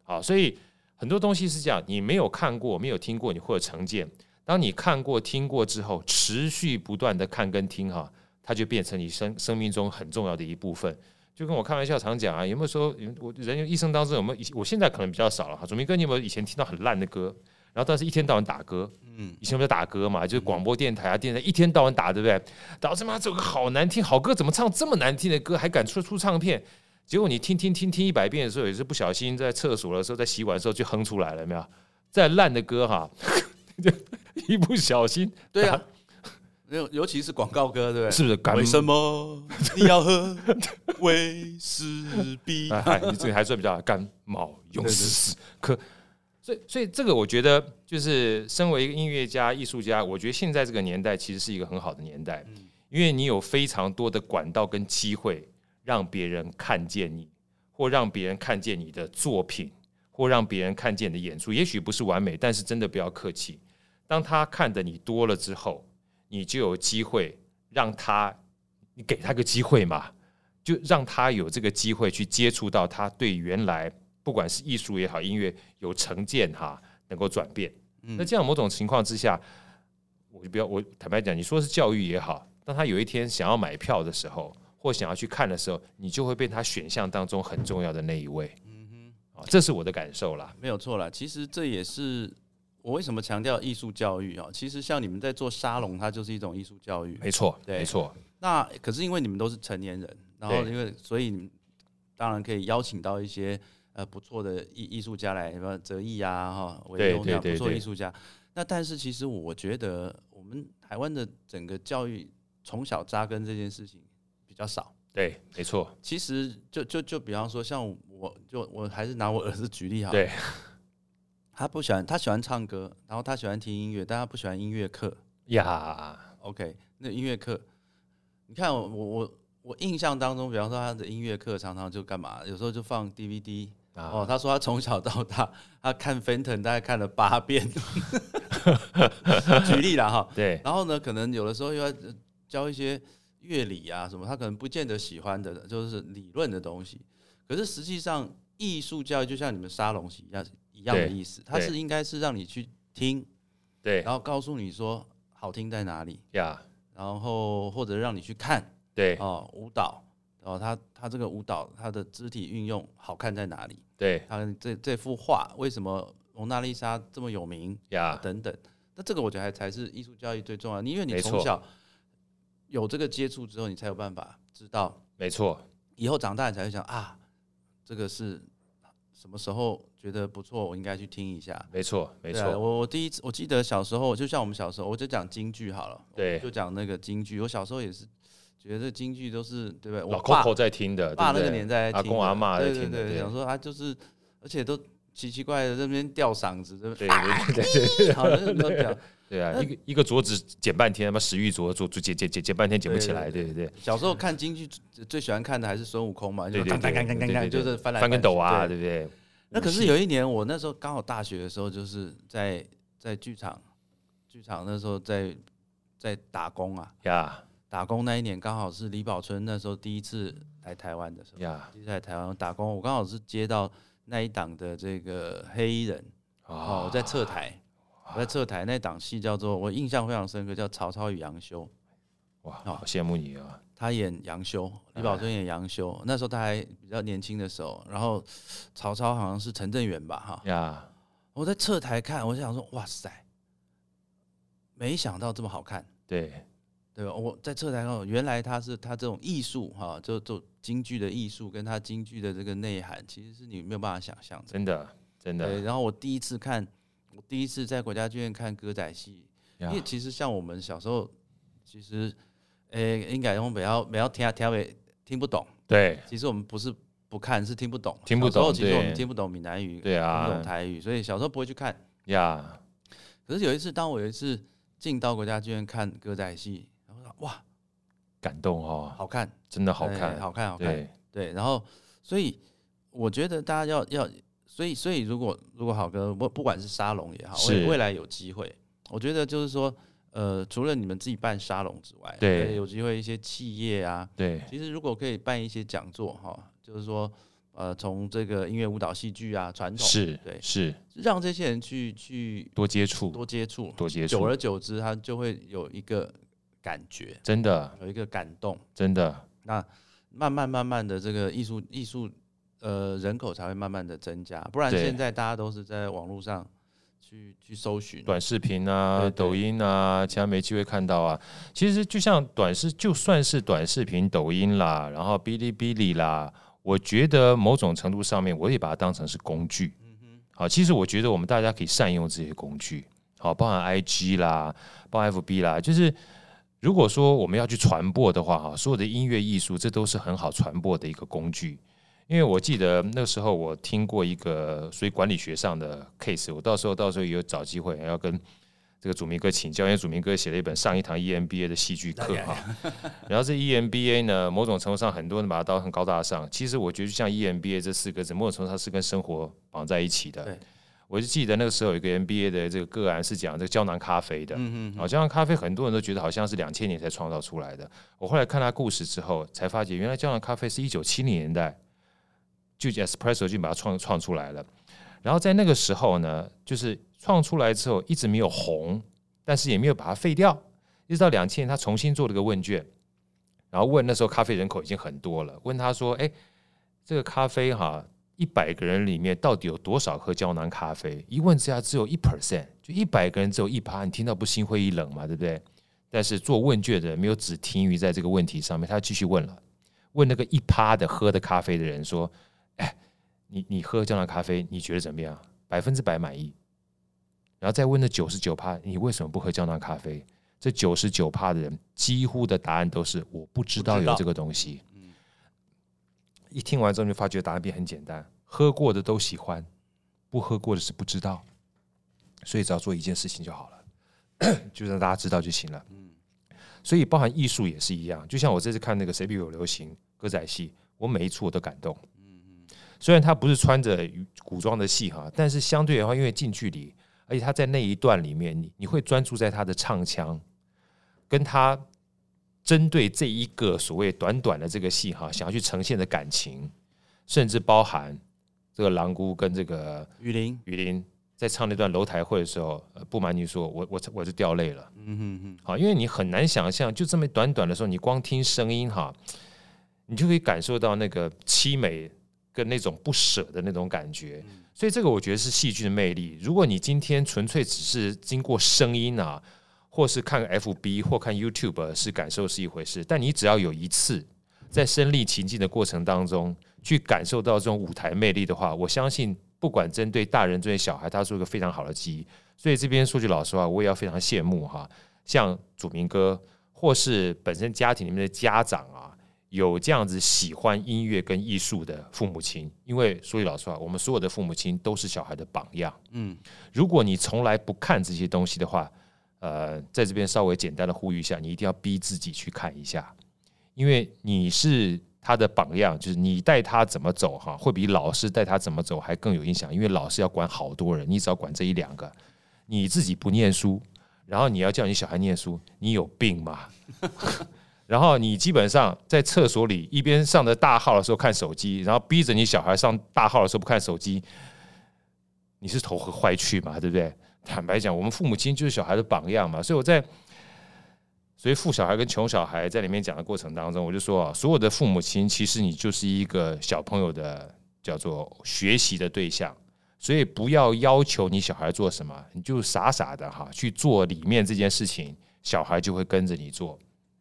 [0.02, 0.58] 好，所以
[0.94, 4.06] 很多东西是这样，你没有看过、没有听过，你或者成见。
[4.44, 8.12] 当你看过、听过之后，持续不断的看跟听，哈，
[8.46, 10.96] 它就变成你生生命中很重要的一部分。
[11.34, 14.38] 就跟我开玩笑常讲啊，有没有说我人一生当中有没有？
[14.54, 15.66] 我现在可能比较少了哈。
[15.66, 17.34] 祖明哥，你有没有以前听到很烂的歌？
[17.74, 22.40] 然后但是一天到晚打歌，嗯，以前不是打歌嘛，就是广播电台啊、电台一天到晚打，对不对？
[22.80, 26.62] 导致妈这个好难听，好歌怎么唱这么难听的歌，还敢出出唱片？
[27.04, 31.62] 结果你听听听听一百遍的时候，也是不小心在厕所的时候，在洗碗的时候就哼出来了，没有？
[32.10, 33.10] 再烂的歌哈。
[34.48, 35.78] 一不小心，对啊，
[36.68, 38.10] 尤尤其是广告歌，对不对？
[38.10, 38.56] 是不是？
[38.56, 39.42] 为什么
[39.76, 40.36] 你要喝
[41.00, 41.84] 威士
[42.44, 42.68] 忌？
[42.74, 45.36] 哎，你这个还算比较感冒，用试试。
[45.60, 45.78] 可，
[46.40, 52.44] 所以，所以这个我觉得，就是身为一个音乐家、艺术家，我觉得现在这个年代其实是一个很好的年代，
[52.90, 55.48] 因为你有非常多的管道跟机会，
[55.84, 57.28] 让别人看见你，
[57.70, 59.70] 或让别人看见你的作品，
[60.10, 61.52] 或让别人看见你的演出。
[61.52, 63.60] 也许不是完美，但是真的不要客气。
[64.08, 65.84] 当他看的你多了之后，
[66.28, 67.38] 你就有机会
[67.70, 68.36] 让他，
[68.94, 70.10] 你给他个机会嘛，
[70.64, 73.90] 就让他有这个机会去接触到他对原来
[74.22, 77.72] 不管是艺术也好，音乐有成见哈，能够转变。
[78.00, 79.40] 那这样某种情况之下，
[80.30, 88.52] 我就不要我坦白讲，你说是教育也好，当他有一天想要买票的时候，或想要去看的时候，你就会被他选项当中很重要的那一位。
[88.64, 88.88] 嗯
[89.34, 91.08] 哼，啊，这是我的感受啦，没有错啦。
[91.10, 92.32] 其实这也是。
[92.86, 94.48] 我为什么强调艺术教育啊？
[94.52, 97.18] 其实像你们在做沙龙，它就是一种艺术教育。
[97.20, 98.14] 没错，没错。
[98.38, 101.50] 那可是因为你们都是成年人，然后因为所以
[102.14, 103.58] 当然可以邀请到一些
[103.92, 108.14] 呃不错的艺艺术家来，什么泽艺啊哈，韦东这样不错艺术家。
[108.54, 112.30] 那但是其实我觉得我们台湾的整个教育
[112.62, 114.00] 从小扎根这件事情
[114.46, 114.94] 比较少。
[115.12, 115.90] 对，没错。
[116.00, 120.12] 其实就就就比方说，像我就我还是拿我儿子举例哈。
[120.12, 120.30] 对。
[121.56, 125.16] 他不喜欢，他喜欢唱歌，然后他喜欢听音乐，但他不喜欢音乐课
[125.46, 126.14] 呀。
[126.40, 127.58] OK，那音乐课，
[128.46, 132.42] 你看我我我印象当中，比方说他的音乐课常常就干嘛？
[132.44, 134.26] 有时候就放 DVD 哦。
[134.28, 137.66] 他说他从小到大，他看 Fenton 大概看了八遍。
[139.66, 140.60] 举例了哈，对。
[140.62, 141.90] 然后呢，可能有的时候又要
[142.46, 143.00] 教一些
[143.40, 147.00] 乐理啊什么，他可能不见得喜欢的，就是理论的东西。
[147.48, 150.46] 可是实际上，艺术教育就像你们沙龙一样。
[150.76, 153.24] 一样的意思，它是应该是让你去听，
[153.82, 156.62] 对，然后告诉你说好听在哪里呀，
[156.94, 160.04] 然后或者让你去看，对，哦，舞蹈，
[160.42, 163.82] 然后他他这个舞蹈他的肢体运用好看在哪里？
[163.96, 168.14] 对，他这这幅画为什么蒙娜丽莎这么有名呀？
[168.22, 168.54] 等等，
[168.94, 171.60] 那这个我觉得还才是艺术教育最重要，因为你从小
[172.68, 175.58] 有这个接触之后，你才有办法知道，没错，
[175.94, 177.18] 以后长大你才会想啊，
[177.86, 178.42] 这个是。
[179.18, 181.58] 什么时候觉得不错，我应该去听一下。
[181.72, 182.42] 没错，没错。
[182.50, 185.98] 我我第一次我记得小时候，就像我们小时候，我就讲京剧好了。
[186.14, 187.40] 对，就讲那个京剧。
[187.40, 188.06] 我小时候也是
[188.58, 190.00] 觉得京剧都是对不对？
[190.12, 193.16] 老 Coco 在听的，爸那个年代阿公阿妈在听的。
[193.16, 193.96] 想说他就是，
[194.42, 194.78] 而且都
[195.16, 198.94] 奇奇怪的这边吊嗓子，对对对 对，好像都吊。
[199.28, 203.72] 对啊， 一个一个镯子剪半天，他妈石玉镯镯剪剪剪剪半天剪不起来，对对对。
[203.80, 204.68] 小时候看京剧
[205.08, 209.08] 最喜欢看的还是孙悟空嘛，对对对，就是翻来翻跟斗啊，对不对？
[209.48, 212.62] 那可是有一年，我那时候刚好大学的时候，就是在
[212.98, 213.58] 在剧场，
[214.28, 215.34] 剧场那时候在
[215.98, 223.70] 在打工啊，呀，打工那一年刚好是李宝春那时候第一次来台湾的时候，呀，第一次来台湾打工，我刚好是接到
[224.06, 226.04] 那一档的这个黑衣人，
[226.46, 227.60] 哦，我在侧台。
[228.14, 231.62] 我在侧台那档戏叫做我印象非常深刻，叫《曹操与杨修》。
[232.42, 233.60] 哇，好羡慕你啊！
[233.74, 236.00] 他演杨修，李宝春演杨修。
[236.06, 238.24] 那时候他还比较年轻的时候，然后
[238.76, 240.20] 曹操好像是陈正元吧？
[240.20, 240.88] 哈呀！
[241.32, 243.10] 我在侧台看，我就想说，哇塞，
[244.74, 245.84] 没想到这么好看。
[246.06, 246.46] 对，
[246.94, 247.12] 对吧？
[247.12, 254.46] 我在侧台看，原来他是他这种艺术哈，就就京剧的艺术，跟它京剧的这个内涵，其实是你没有办法想象的。
[254.50, 255.46] 真的，真的。
[255.46, 256.66] 对，然后我第一次看。
[257.14, 259.24] 我第一次在国家剧院看歌仔戏，
[259.58, 261.10] 因为其实像我们小时候，
[261.64, 262.14] 其实，
[262.72, 264.56] 诶，应该用不要不要听听不
[265.02, 265.46] 听不懂。
[265.66, 266.74] 对，其实我们不是
[267.08, 267.98] 不看，是听不懂。
[268.04, 268.52] 听不懂。
[268.52, 271.74] 其实我们听不懂闽南语，对啊，听不懂台语，所以小时候不会去看。
[272.06, 272.60] 呀。
[273.26, 274.38] 可是有一次，当我有一次
[274.78, 277.42] 进到国家剧院看歌仔戏，然后哇，
[278.26, 280.88] 感动哦，好看，真的好看，好看，好看。
[281.12, 281.62] 对，然后，
[282.02, 282.38] 所以
[282.90, 284.08] 我觉得大家要要。
[284.48, 288.50] 所以，所以如果如果好哥不不管是沙龙也好，未未来有机会，
[288.88, 289.74] 我觉得就是说，
[290.12, 297.10] 呃，除了你们自己办沙龙之外，对，有机会一些企业啊，对，其实如果可以办一些讲座哈，就是说，
[297.52, 300.74] 呃，从这个音乐、舞蹈、戏剧啊，传统是，对，是。
[300.94, 306.10] 让这些人去去多接触，多接触，多接触，久而久之，他就会有一个
[306.66, 309.14] 感觉，真的有一个感动，真的。
[309.44, 309.64] 那
[310.10, 312.10] 慢慢慢慢的，这个艺术艺术。
[312.60, 316.44] 呃，人口才会慢慢的增加，不然现在大家都是在网络上
[317.00, 321.20] 去去搜寻短视频啊、抖音啊，其他没机会看到啊。
[321.52, 329.74] 其实就像短视，就算是短视频、抖音啦，然后哔哩哔哩啦，我觉得某种程度上面，我也把它当成是工具。
[329.84, 332.86] 嗯哼，好，其实我觉得我们大家可以善用这些工具，
[333.18, 334.52] 好，包含 IG 啦，
[334.90, 335.94] 包含 FB 啦，就是
[336.66, 341.60] 如果说我们要去传播的话，哈，所有的音乐艺术，这都是很好传播的一个工具。
[342.08, 348.20] 因为我记得那时候我听过一个所以管理学上的 case，我到时候到时候有找机会要跟
[348.80, 352.36] 这个祖明哥请教，因为祖明哥写了一本上一堂 EMBA 的戏剧课哈。
[353.08, 360.36] 然后这 EMBA 呢，某种程度上很多人把它当很高大上，其实我觉得像 EMBA 这四个字，某种程度上是跟生活绑在一起的。
[360.88, 367.70] 我就记得那个时候有一个 MBA 的这个个案是讲这个胶囊咖啡的，嗯嗯，啊，胶囊咖啡很多人都觉得好像是两千年才创造出来的。
[367.98, 371.58] 我后来看他故事之后，才发觉原来胶囊咖啡是一九七零年代。
[372.58, 374.42] 就 espresso 就把它创创出来了，
[375.02, 378.82] 然后在那个时候呢，就是创出来之后一直没有红，
[379.26, 380.42] 但是也没有把它废掉，
[380.86, 382.64] 一直到两千年他重新做了个问卷，
[383.50, 386.10] 然后问那时候咖啡人口已经很多了，问他说：“哎，
[386.82, 387.84] 这个咖啡哈，
[388.16, 395.40] 一百个人里面到底有多少喝胶囊咖啡？”一问之下只有一 percent，就一百个人只有一趴，你听到不心灰意冷嘛，对不对？
[395.90, 399.38] 但是做问卷的人没有只停于在这个问题上面，他继续问了，
[399.92, 402.10] 问那个一趴的喝的咖啡的人说。
[402.56, 402.74] 哎，
[403.28, 405.14] 你你喝胶囊咖啡，你觉得怎么样？
[405.46, 406.32] 百分之百满意。
[407.38, 410.02] 然后再问那九十九趴，你为什么不喝胶囊咖啡？
[410.40, 414.62] 这九十九趴的人，几乎的答案都是我不知道有这个东西。
[416.36, 419.42] 一听完之后就发觉答案变很简单：喝过的都喜欢，
[420.10, 421.24] 不喝过的是不知道。
[422.26, 425.64] 所以只要做一件事情就好了， 就让大家知道就行了。
[426.62, 431.74] 所以包含艺术也是一样，就像我这次看那个谁比我流行歌仔戏，我每一处我都感动。
[432.78, 433.90] 虽然他不是穿着
[434.22, 436.74] 古装的戏哈，但是相对的话，因为近距离，
[437.06, 440.20] 而且他在那一段里面，你你会专注在他的唱腔，
[441.08, 441.58] 跟他
[442.46, 446.50] 针对这一个所谓短短的这个戏哈，想要去呈现的感情，
[447.06, 447.98] 甚至包含
[448.54, 450.82] 这个狼姑跟这个雨林雨林
[451.16, 458.94] 在唱那段楼台会的时候，呃，不瞒你说，我我我就掉泪了，嗯哼哼，好，因为你很难想象，就这么短短的时候，你光听声音哈，
[459.86, 461.90] 你就可以感受到那个凄美。
[462.36, 466.18] 跟那种不舍的那种感觉，所以这个我觉得是戏剧的魅力。
[466.20, 469.22] 如果你今天纯粹只是经过声音啊，
[469.76, 474.02] 或是看 FB 或看 YouTube 是感受是一回事，但你只要有一次
[474.48, 482.06] 在身历情境的过程当中去感受到这种舞台魅力的话，我相信不管针对大人针对小孩，他是一个非常好的记忆。
[482.38, 484.66] 所以这边说句老实话，我也要非常羡慕哈，
[485.04, 486.18] 像祖明哥
[486.52, 488.96] 或是本身家庭里面的家长啊。
[489.28, 495.74] 有这样子喜欢音乐跟艺术的父母亲，因为说句老实话，我们所有的父母亲都是小孩的榜样。
[495.90, 496.16] 嗯，
[496.54, 498.70] 如果你从来不看这些东西的话，
[499.20, 502.94] 呃，在这边稍微简单的呼吁一下，你一定要逼自己去看一下，
[503.54, 509.52] 因为你是他的榜样，就是你带他怎么走哈，会比老师带他怎么走还更有影响。
[509.54, 511.90] 因为老师要管好多人，你只要管这一两个，
[512.46, 513.60] 你自己不念书，
[514.04, 516.48] 然后你要叫你小孩念书，你有病吗？
[517.66, 524.00] 然后你基本上在厕所里一边上着大号的时候看手机，然后逼着你小孩上大号的时候不看手机，
[525.40, 526.60] 你是投何坏去嘛？
[526.60, 526.94] 对不对？
[527.26, 529.42] 坦白讲，我们父母亲就是小孩的榜样嘛。
[529.42, 529.84] 所以我在
[531.16, 539.36] 所以富小孩跟穷小孩在里面讲的过程当中，我就说啊，所有的父母亲其实你就是一个小朋友的叫做学习的对象，
[539.78, 546.58] 所以不要要求你小孩做什么，你就傻傻的哈去做里面这件事情，小孩就会跟着你做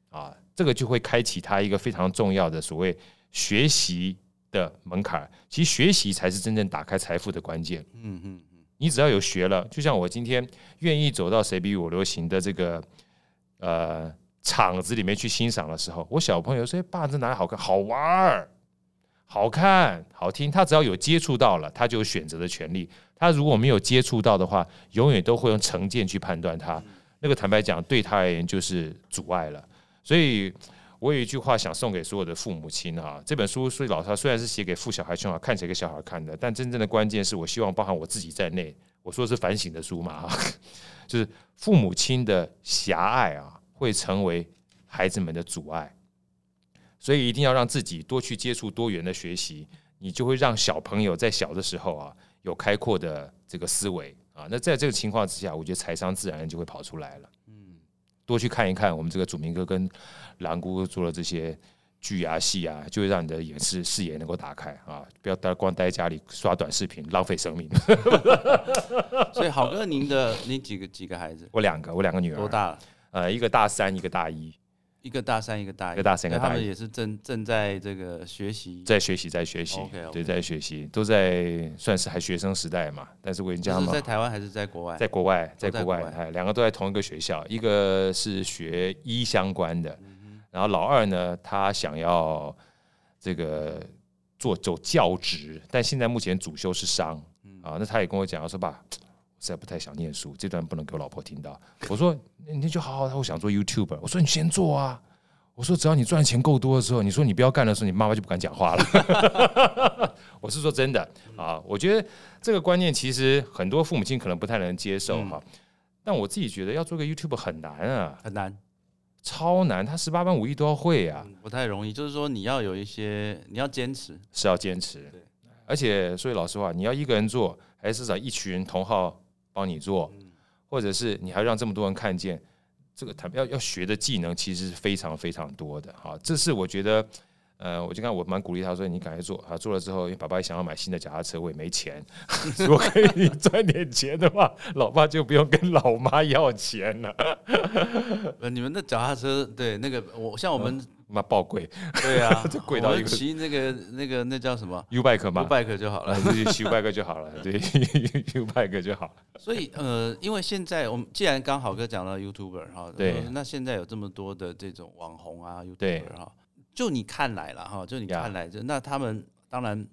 [0.10, 0.36] 啊。
[0.56, 2.98] 这个就会开启他一个非常重要的所谓
[3.34, 4.16] 学习
[4.52, 5.30] 的门槛。
[5.50, 7.86] 其实学习才是真正打开财富的关键。
[7.94, 8.42] 嗯嗯，
[8.78, 10.46] 你只要有学了，就像我今天
[10.80, 12.84] 愿意走到谁比我流行的这个
[13.60, 17.58] 呃场子里面去欣赏的时候，我小朋友说：“爸，这哪里好看？
[17.58, 18.50] 好玩儿，
[19.26, 22.90] 好看，好听。”他只要有接触到了，他就有选择的权利。
[23.16, 26.84] 他如果没有接触到的话，永远都会用成见去判断他。
[27.22, 29.68] 那个坦白讲，对他而言就是阻碍了。
[30.04, 30.54] 所以，
[31.06, 40.28] 我有一句话想送给所有的父母亲哈，这本书所以老他虽然是写给父小孩群啊，看起来给小孩看的，但真正的关键是我希望包含我自己在内，我说的是反省的书嘛，
[41.06, 44.50] 就是父母亲的狭隘啊，会成为
[44.88, 45.96] 孩子们的阻碍，
[47.00, 49.68] 所以一定要让自己多去接触多元的学习，
[50.00, 57.30] 你就会让小朋友在小的时候啊，有开阔的这个思维啊，那在这个情况之下，我觉得财商自然就会跑出来了。
[58.26, 59.90] 多去看一看我们这个祖明哥跟
[60.40, 61.58] 蓝姑做的这些
[62.02, 65.04] 剧啊戏啊，就会让你的眼视视野能够打开啊！
[65.22, 67.68] 不要待光待在家里刷短视频，浪费生命。
[69.34, 71.50] 所以好哥，您的您几个几个孩子？
[71.52, 72.36] 我两个，我两个女儿。
[72.36, 72.80] 多大了？
[73.12, 74.54] 呃，一个大三，一个大一。
[75.06, 75.98] 一个大三，一个大一。
[75.98, 79.80] 个大三，一个大一，他们也是正正在这个学习，在学习，在学习，
[80.12, 83.08] 对，在学习，都在算是还学生时代嘛。
[83.22, 89.96] 但是我已经教他们在台湾还是在国外，在国外，在国外，哎，两个都在同一个学校，一个是学医相关的，
[90.50, 92.56] 然后老二呢，他想要
[93.20, 93.80] 这个
[94.40, 97.16] 做走教职，但现在目前主修是商，
[97.62, 99.05] 啊，那他也跟我讲，说爸，我
[99.40, 101.60] 实在不太想念书，这段不能给我老婆听到。
[101.90, 102.16] 我说。
[102.48, 103.98] 你就好好，他我想做 YouTuber。
[104.00, 105.02] 我说你先做啊。
[105.56, 110.16] 我说只要你赚钱够多的时候，你说你不要干的时候，你妈妈就不敢讲话了。
[110.40, 111.60] 我是说真的啊。
[111.66, 112.08] 我觉得
[112.40, 115.42] 这个观念其实很多父母亲可能不太能接受哈。
[116.04, 118.56] 但我自己觉得要做个 YouTuber 很难啊，很难，
[119.24, 119.84] 超难。
[119.84, 121.92] 他十八般武艺都要会啊，不太容易。
[121.92, 125.00] 就是说你要有一些，你要坚持，是要坚持。
[125.12, 125.20] 对，
[125.66, 129.20] 而且说句老实话，你要一个人做，还是找一群同好
[129.56, 130.12] 帮你做？
[130.68, 132.42] 或者是你还让这么多人看见，
[132.94, 136.20] 这个他们要要学的技能其实是非常非常多的哈。
[136.22, 137.08] 这是我觉得，
[137.58, 142.04] 呃，我就看我蛮鼓励他说你赶快做啊，做了之后，因为爸爸想要买新的脚踏车，我也没钱，
[142.60, 147.16] 如果可以 赚点钱的话，老爸就不用跟老妈要钱了。
[148.42, 150.86] 呃，你们的脚踏车对那个我像我们。
[151.08, 151.70] 妈爆贵，
[152.02, 156.16] 对啊， 这贵到一个骑那个那个那叫什么？U bike 吗？U bike 就好了，
[156.52, 159.14] 骑 U bike 就好了，对，U bike 就好了。
[159.38, 166.32] 所以呃，因为现在我们既然刚好哥讲到 YouTuber 哈，对，那现在有这么多的这种网红啊，YouTuber 哈，
[166.74, 169.88] 就你看来了哈，就你看来，就那他们当然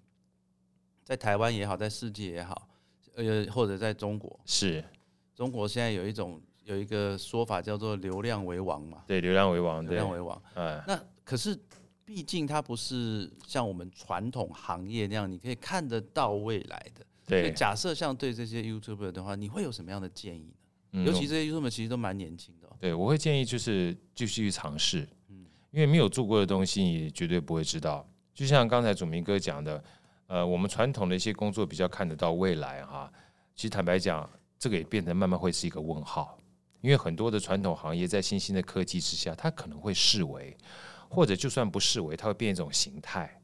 [1.05, 2.68] 在台湾也好，在世界也好，
[3.16, 4.83] 呃，或者在中国，是
[5.35, 6.40] 中国现在有一种。
[6.64, 10.40] 有一个说法叫做“流量为王”嘛，对，流量为王，流量为王。
[10.55, 11.59] 嗯，那可是
[12.05, 17.05] 毕竟它不是像我们传统行业那样，你可以看得到未来的。
[17.27, 20.55] 对，假设像对这些 YouTuber 的话，你会有什么样的建议
[20.90, 21.05] 呢？
[21.05, 22.68] 尤其这些 YouTuber 其实都蛮年轻的。
[22.79, 28.07] 对，我会建议就是继续尝试，嗯，因为没有做过的东西，你绝对不会知道。
[28.35, 29.83] 就像刚才祖明哥讲的，
[30.27, 33.11] 呃，我们传统的一些工作比较看得到未来哈。
[33.55, 36.37] 其实坦白讲，这个也变得慢慢会是一个问号。
[36.82, 40.54] 因为很多的传统行业在新兴的科技之下，它可能会视为，
[41.08, 43.40] 或者就算不视为，它会变一种形态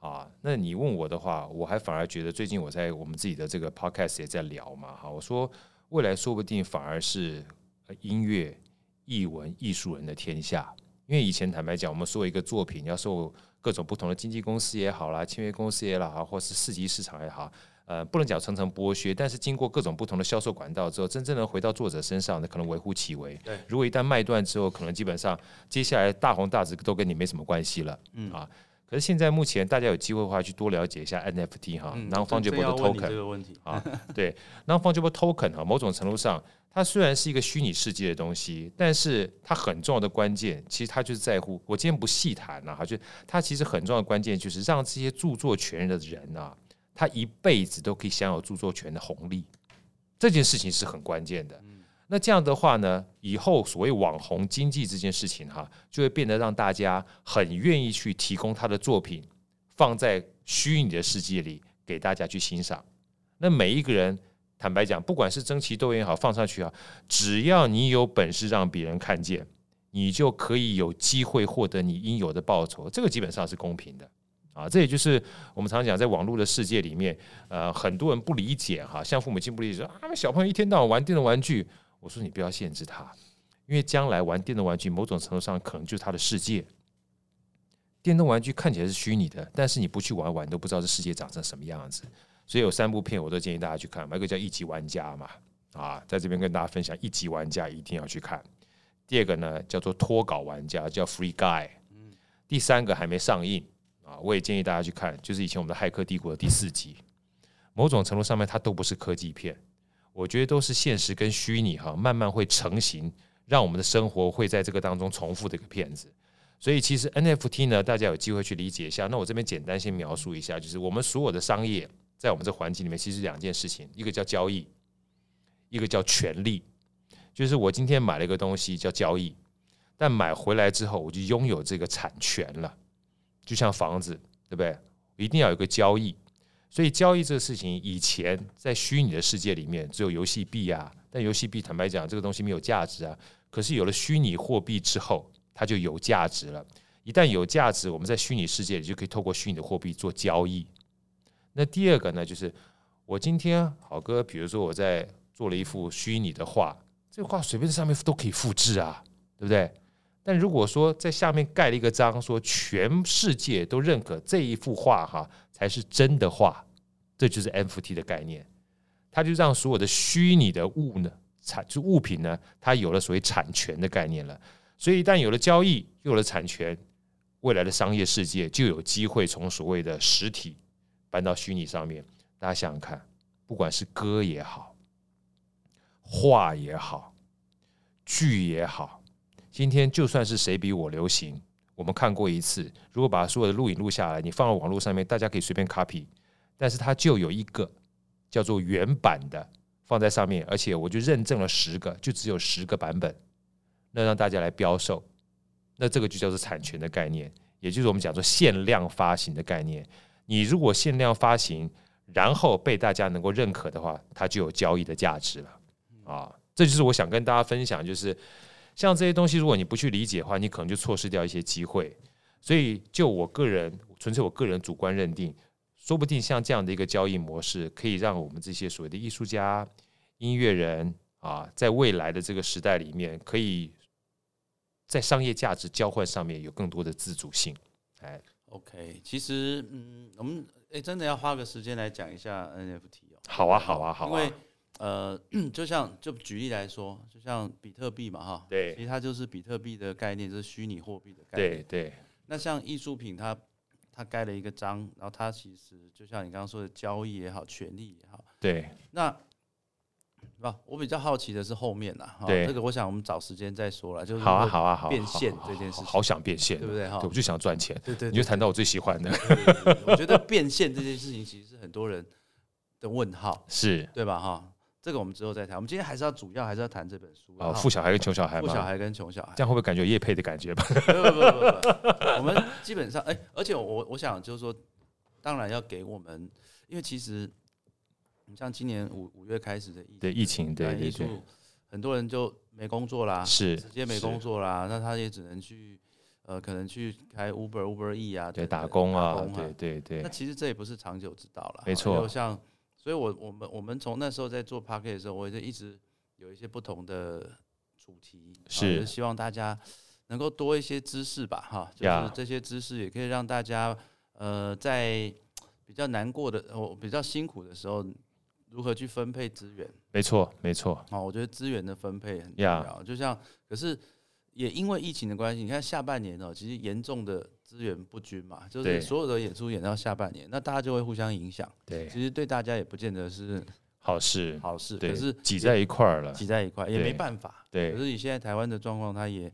[0.00, 0.28] 啊。
[0.42, 5.50] 那你问我的话，我还反而觉得，最近我在我们自己的这个 podcast 也在聊嘛，哈，我说
[5.88, 7.42] 未来说不定反而是
[8.00, 8.54] 音乐、
[9.04, 10.74] 艺文、艺术人的天下。
[11.06, 17.50] 因为以前坦白讲，我们说一个作品要受各种不同的经纪公司也好啦，签约公司也好，或是四级市场也好。
[17.90, 23.34] 呃，不能讲层层剥削，但是经过各种不同的销售管道之后，真正的回到作者身上，那可能微乎其微。
[23.42, 25.36] 对，如果一旦卖断之后，可能基本上
[25.68, 27.98] 接下来大红大紫都跟你没什么关系了。
[28.12, 28.48] 嗯啊，
[28.88, 33.82] 可是现在目前大家有机会的话，去多了解一下 NFT 哈，Non Fungible Token 这个问题啊，
[34.14, 34.32] 对
[34.68, 36.40] ，Non Fungible Token 哈，某种程度上，
[36.72, 41.60] 它虽然是一个虚拟世界的东西，但是它很重要的关键，其实它就是在乎。
[41.66, 46.56] 我今天不细谈了哈，就它其实很重要的关键就是让这些著作权的人啊。
[47.00, 49.42] 他一辈子都可以享有著作权的红利，
[50.18, 51.58] 这件事情是很关键的。
[52.08, 59.24] 那这样的话呢，以后所谓网红经济这件事情哈，就会变得让大家很愿意去提供他的作品，
[59.78, 62.84] 放在虚拟的世界里给大家去欣赏。
[63.38, 64.18] 那每一个人，
[64.58, 66.70] 坦白讲，不管是争奇斗艳也好，放上去啊，
[67.08, 69.46] 只要你有本事让别人看见，
[69.90, 72.90] 你就可以有机会获得你应有的报酬。
[72.90, 74.06] 这个基本上是公平的。
[74.52, 75.22] 啊，这也就是
[75.54, 77.16] 我们常讲，在网络的世界里面，
[77.48, 81.66] 呃，很多人不理解哈，像父母亲不理解，说啊，小朋友一天到晚玩电动玩具，
[82.00, 83.10] 我说你不要限制他，
[83.66, 86.64] 因为将来玩电动玩具，某种程度上可能就是他的世界。
[88.02, 92.02] 电动玩具看起来是虚拟的，但是你不去玩玩，都不知道这世界长成什么样子。
[92.46, 95.28] 所以有三部片，我都建议大家去看，一个叫《一级玩家》嘛，
[95.74, 98.42] 啊，在这边跟大家分享，《一级玩家》一定要去看。
[99.06, 101.66] 第二个呢，叫做脱稿玩家，叫《Free Guy》。
[101.90, 102.10] 嗯。
[102.48, 103.64] 第三个还没上映。
[104.10, 106.96] 啊，我也建议大家去看，就是以前我们的《骇客帝国》的第四集，
[107.74, 109.56] 某种程度上面它都不是科技片，
[110.12, 113.12] 我觉得都是现实跟虚拟哈慢慢会成型，
[113.46, 116.12] 让我们的生活会在这个当中重复的一个片子。
[116.58, 119.06] 所以其实 NFT 呢，大家有机会去理解一下。
[119.06, 124.66] 那我这边简单先描述一下，就是我们所有的商业在我们这环境里面，其实两件事情，一个叫交易，
[125.68, 126.64] 一个叫权利。
[127.32, 129.34] 就是我今天买了一个东西叫交易，
[129.96, 132.76] 但买回来之后我就拥有这个产权了，
[133.50, 134.14] 就像房子，
[134.48, 134.78] 对不对？
[135.16, 136.14] 一定要有个交易。
[136.70, 143.18] 所以交易这个事情，以前在虚拟的世界里面只有游戏币啊，但游戏币坦白讲，这个东西没有价值啊。
[143.50, 146.64] 可是有了虚拟货币之后，它就有价值了。
[147.02, 150.64] 一旦有价值，我们在虚拟世界里就可以透过虚拟的货币做交易。
[151.54, 152.54] 那第二个呢，就是
[153.04, 156.76] 我今天好哥，比如说我在做了一幅虚拟的画，
[157.10, 159.02] 这画随便在上面都可以复制啊，
[159.36, 159.68] 对不对？
[160.22, 166.64] 但如果说在下面盖了一个章，说全世界都认可这一幅画哈才是真的画，
[167.16, 168.46] 这就是 NFT 的概念，
[169.10, 171.10] 它就让所有的虚拟的物呢
[171.42, 174.38] 产就物品呢，它有了所谓产权的概念了。
[174.76, 176.76] 所以一旦有了交易，有了产权，
[177.40, 180.56] 未来的商业世界就有机会从所谓的实体
[181.08, 182.04] 搬到虚拟上面。
[182.38, 183.00] 大家想想看，
[183.46, 184.76] 不管是歌也好，
[186.02, 187.14] 画也好，
[188.04, 188.99] 剧也好。
[189.50, 191.40] 今天就算是谁比我流行，
[191.74, 192.70] 我们看过一次。
[192.92, 196.06] 如果把所有的录影录下来，你放到网络上面，大家可以随便 copy。
[196.56, 197.68] 但是它就有一个
[198.30, 199.44] 叫做原版的
[199.86, 203.12] 放在上面，而且我就认证了十个，就只有十个版本，
[203.90, 205.02] 那让大家来标售。
[205.76, 209.84] 那这个就叫做产权的概念，也就是我们讲说限量发行的概念。
[210.26, 211.68] 你如果限量发行，
[212.12, 215.60] 然后被大家能够认可的话，它就有交易的价值了。
[216.04, 218.16] 啊，这就是我想跟大家分享，就是。
[218.80, 221.94] 像这些东西，如果你不去理解的话，你可能就错失掉一些机会。
[222.40, 225.36] 所以，就我个人，纯粹我个人主观认定，
[225.76, 229.68] 说不定像这样的一个交易模式，可以让我们这些所谓的艺术家、
[230.16, 233.70] 音乐人啊，在未来的这个时代里面，可以
[234.86, 237.54] 在商业价值交换上面有更多的自主性。
[238.00, 243.20] 哎，OK，其实，嗯，我们哎，真的要花个时间来讲一下 NFT 哦。
[243.28, 244.32] 好啊，好啊，好啊。
[244.80, 245.20] 呃，
[245.52, 251.50] 就像就举例来说，就像比特币嘛，哈，对，其实它就是比特币的概念，就是虚拟货币的概念。
[251.50, 251.92] 对对。
[252.28, 253.36] 那像艺术品，它
[253.92, 258.24] 它盖了一个章，然后它其实就像你刚刚说的交易也好，权利也好。
[258.38, 258.70] 对。
[258.92, 259.14] 那，
[260.40, 264.06] 不，我比较好奇的是后面呐，对，这个我想我们找时间再说了。
[264.06, 264.88] 就是好啊，好啊，好。
[264.88, 266.88] 变现这件事，好想变现，对不对？
[266.88, 267.78] 哈，我就想赚钱。
[267.84, 268.10] 对对。
[268.10, 269.10] 你就谈到我最喜欢的。
[269.86, 272.02] 我觉得变现这件事情，其实是很多人
[272.80, 274.18] 的问号，是对吧？
[274.18, 274.49] 哈。
[274.82, 275.56] 这个我们之后再谈。
[275.56, 280.64] 我们今天还是要主要还是要谈这本书啊，富小孩跟穷小孩，富小孩跟穷小孩，这样会不会感觉叶配的感觉吧？
[280.68, 284.54] 不不不不，我们基本上哎，而且我我想就是说，
[285.20, 286.30] 当然要给我们，
[286.66, 287.30] 因为其实
[288.24, 291.06] 你像今年五五月开始的疫对疫情对对对，
[291.70, 295.78] 很多人就没工作啦，是直接没工作啦，那他也只能去
[296.22, 300.00] 呃，可能去开 Uber Uber E 啊，对打工啊，对对对。
[300.00, 302.40] 那其实这也不是长久之道了，没错，像。
[302.82, 305.78] 所以，我我们我们从那时候在做 p a r k e t 的时候，我就一直
[306.16, 307.30] 有一些不同的
[307.76, 309.58] 主题，是希望大家
[310.06, 313.76] 能够多一些知识吧，哈，就是这些知识也可以让大家，
[314.14, 315.12] 呃，在
[315.66, 317.84] 比较难过的、我比较辛苦的时候，
[318.48, 319.70] 如何去分配资源？
[319.92, 320.74] 没错，没错。
[320.88, 322.82] 啊，我觉得资源的分配很重要。
[322.82, 323.16] 就像，
[323.46, 323.78] 可是
[324.34, 327.26] 也因为疫情的关系，你看下半年哦，其实严重的。
[327.50, 331.50] 资源不均嘛，就是所有的演出演到下半年，那大家就会互相影响。
[331.66, 333.44] 对，其实对大家也不见得是
[333.80, 334.78] 好事，好事。
[334.78, 337.44] 可是挤在一块儿了，挤在一块也没办法。
[337.50, 339.28] 对，可是你现在台湾的状况，它也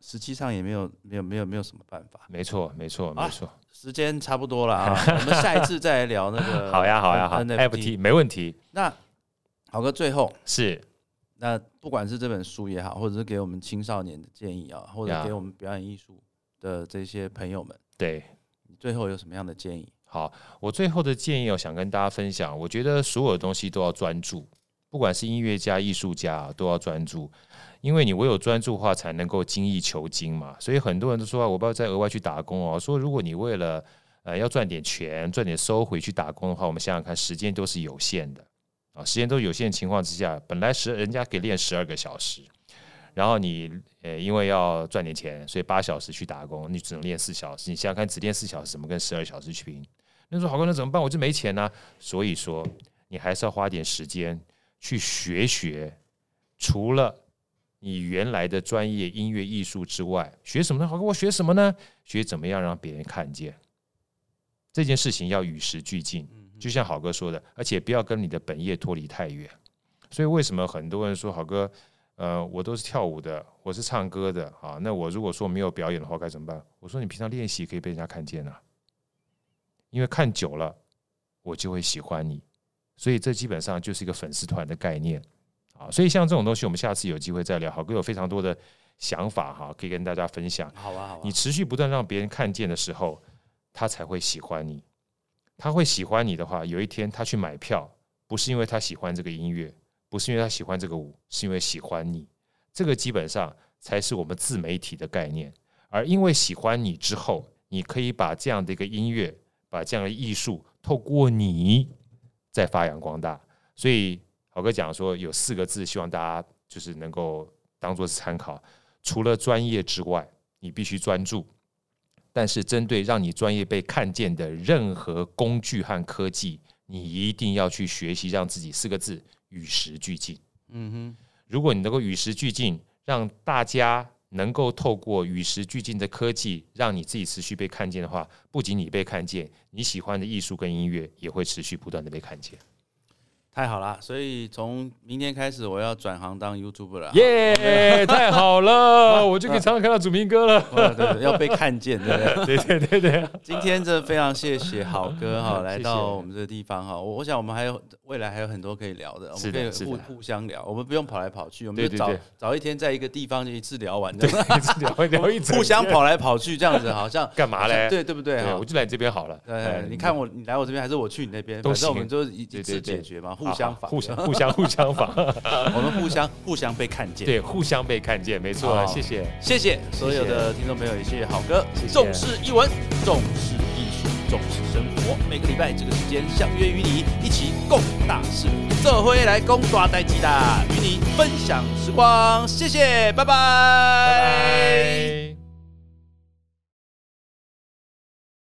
[0.00, 2.22] 实际上也没有没有没有没有什么办法。
[2.28, 3.48] 没错，没错，没错。
[3.72, 6.70] 时间差不多了啊，我们下一次再来聊那个。
[6.74, 7.40] 好呀，好呀，好。
[7.44, 8.56] NFT 没问题。
[8.72, 8.92] 那
[9.70, 10.82] 好哥，最后是
[11.38, 16.22] 那不管是这本书也好，或者是给我们青少年的建议啊，或者给我们表演艺术。
[16.58, 18.24] 的这些朋友们，对
[18.66, 19.92] 你最后有什么样的建议？
[20.04, 22.58] 好，我最后的建议，我想跟大家分享。
[22.58, 24.48] 我觉得所有的东西都要专注，
[24.88, 27.30] 不管是音乐家、艺术家，都要专注，
[27.82, 30.56] 因为你唯有专注的话，才能够精益求精嘛。
[30.58, 32.80] 所以很多人都说，我不要再额外去打工哦。
[32.80, 33.84] 说如果你为了
[34.22, 38.42] 呃要赚点钱、赚点收回去打工的话，我们想想看，时间都是有限的
[38.96, 42.40] 啊，时间都有限情况之下，本来十人家给练十二个小时。
[43.12, 43.70] 然后你
[44.00, 47.70] 呃，因为要赚点钱，所以八小时去打工，你只能练四小时。
[47.70, 49.84] 你想想看，只练四小时怎么跟十二小时去拼？
[50.28, 51.02] 那说好哥，那怎么办？
[51.02, 51.70] 我就没钱呢。
[51.98, 52.66] 所以说，
[53.08, 54.40] 你还是要花点时间
[54.80, 55.94] 去学学。
[56.58, 57.14] 除了
[57.80, 60.88] 你原来的专业音乐艺术之外，学什么呢？
[60.88, 61.74] 好哥，我学什么呢？
[62.02, 63.54] 学怎么样让别人看见
[64.72, 66.28] 这件事情，要与时俱进。
[66.58, 69.48] 就像好哥说的，而且不要跟你的本业脱离太远。
[70.10, 71.70] 所以为什么很多人说好哥？
[72.14, 74.78] 呃，我都是跳舞的，我是唱歌的啊。
[74.80, 76.64] 那我如果说没有表演的话，该怎么办？
[76.80, 78.58] 我说你平常练习可以被人家看见啊，
[79.90, 80.74] 因为看久了，
[81.42, 82.42] 我就会喜欢你。
[82.96, 85.20] 所以这基本上就是一个粉丝团的概念
[85.74, 85.90] 啊。
[85.90, 87.70] 所以像这种东西，我们下次有机会再聊。
[87.70, 88.56] 好哥有非常多的
[88.96, 90.72] 想法哈，可以跟大家分享。
[90.74, 91.20] 好啊，好啊。
[91.22, 93.22] 你持续不断让别人看见的时候，
[93.74, 94.82] 他才会喜欢你。
[95.56, 97.90] 他会喜欢你的话，有一天他去买票，
[98.26, 99.74] 不是因为他喜欢这个音乐，
[100.08, 102.28] 不是因为他喜欢这个舞，是因为喜欢你。
[102.72, 105.52] 这个基本上才是我们自媒体的概念。
[105.88, 109.34] 而因为喜欢你之后，你可以把这样的一个音乐，
[109.70, 111.88] 把这样的艺术，透过你
[112.50, 113.40] 再发扬光大。
[113.74, 118.62] 所以好哥讲说有四个字，希望大家就是能够当做是参考。
[119.02, 120.28] 除了专业之外，
[120.60, 121.46] 你必须专注。
[122.36, 130.38] 但是，针对让你专业被看见的任何工具和科技，你一定要去学习，让自己四个字与时俱进。
[130.68, 131.16] 嗯哼，
[131.48, 142.58] 如果你能够与时俱进，让大家能够透过与时俱进的科技，让你自己持续被看见的话，不仅你被看见，你喜欢的艺术跟音乐也会持续不断的被看见。
[143.56, 147.10] 太好了，所以从明天开始我要转行当 YouTuber 了。
[147.14, 150.62] 耶，太好了， 我就可以常常看到祖明哥了。
[150.74, 152.56] 对对，要被看见，对不对？
[152.58, 153.28] 对对对对。
[153.42, 157.00] 今天真的非常谢谢好哥哈，来到我们这个地方哈。
[157.00, 164.36] 我我想我们还有未来还有很多可以聊的，我们可以互互相聊，我们不用跑来跑去，我们就找找一天在一个地方就一次聊完，一次
[164.80, 167.88] 聊聊 一互相跑来跑去这样子，好像干嘛嘞？
[167.88, 168.44] 对对不对？
[168.52, 169.40] 我就来这边好了。
[169.46, 174.16] 对，你看我你来我这边还是我去你那边，反正我们就一次解决嘛，互相互相。
[174.16, 175.10] 互相互相访，
[175.74, 182.68] 我们互相互相被看见，对，互相被看见，没错，谢谢，谢谢所有的听众朋友，也谢谢好哥，重视译文，
[183.04, 188.48] 重视艺术，重视生活，每个礼拜这个时间相约与你一起共大事，
[188.82, 190.28] 这回来共抓代机的，
[190.70, 195.25] 与你分享时光，谢谢，拜拜。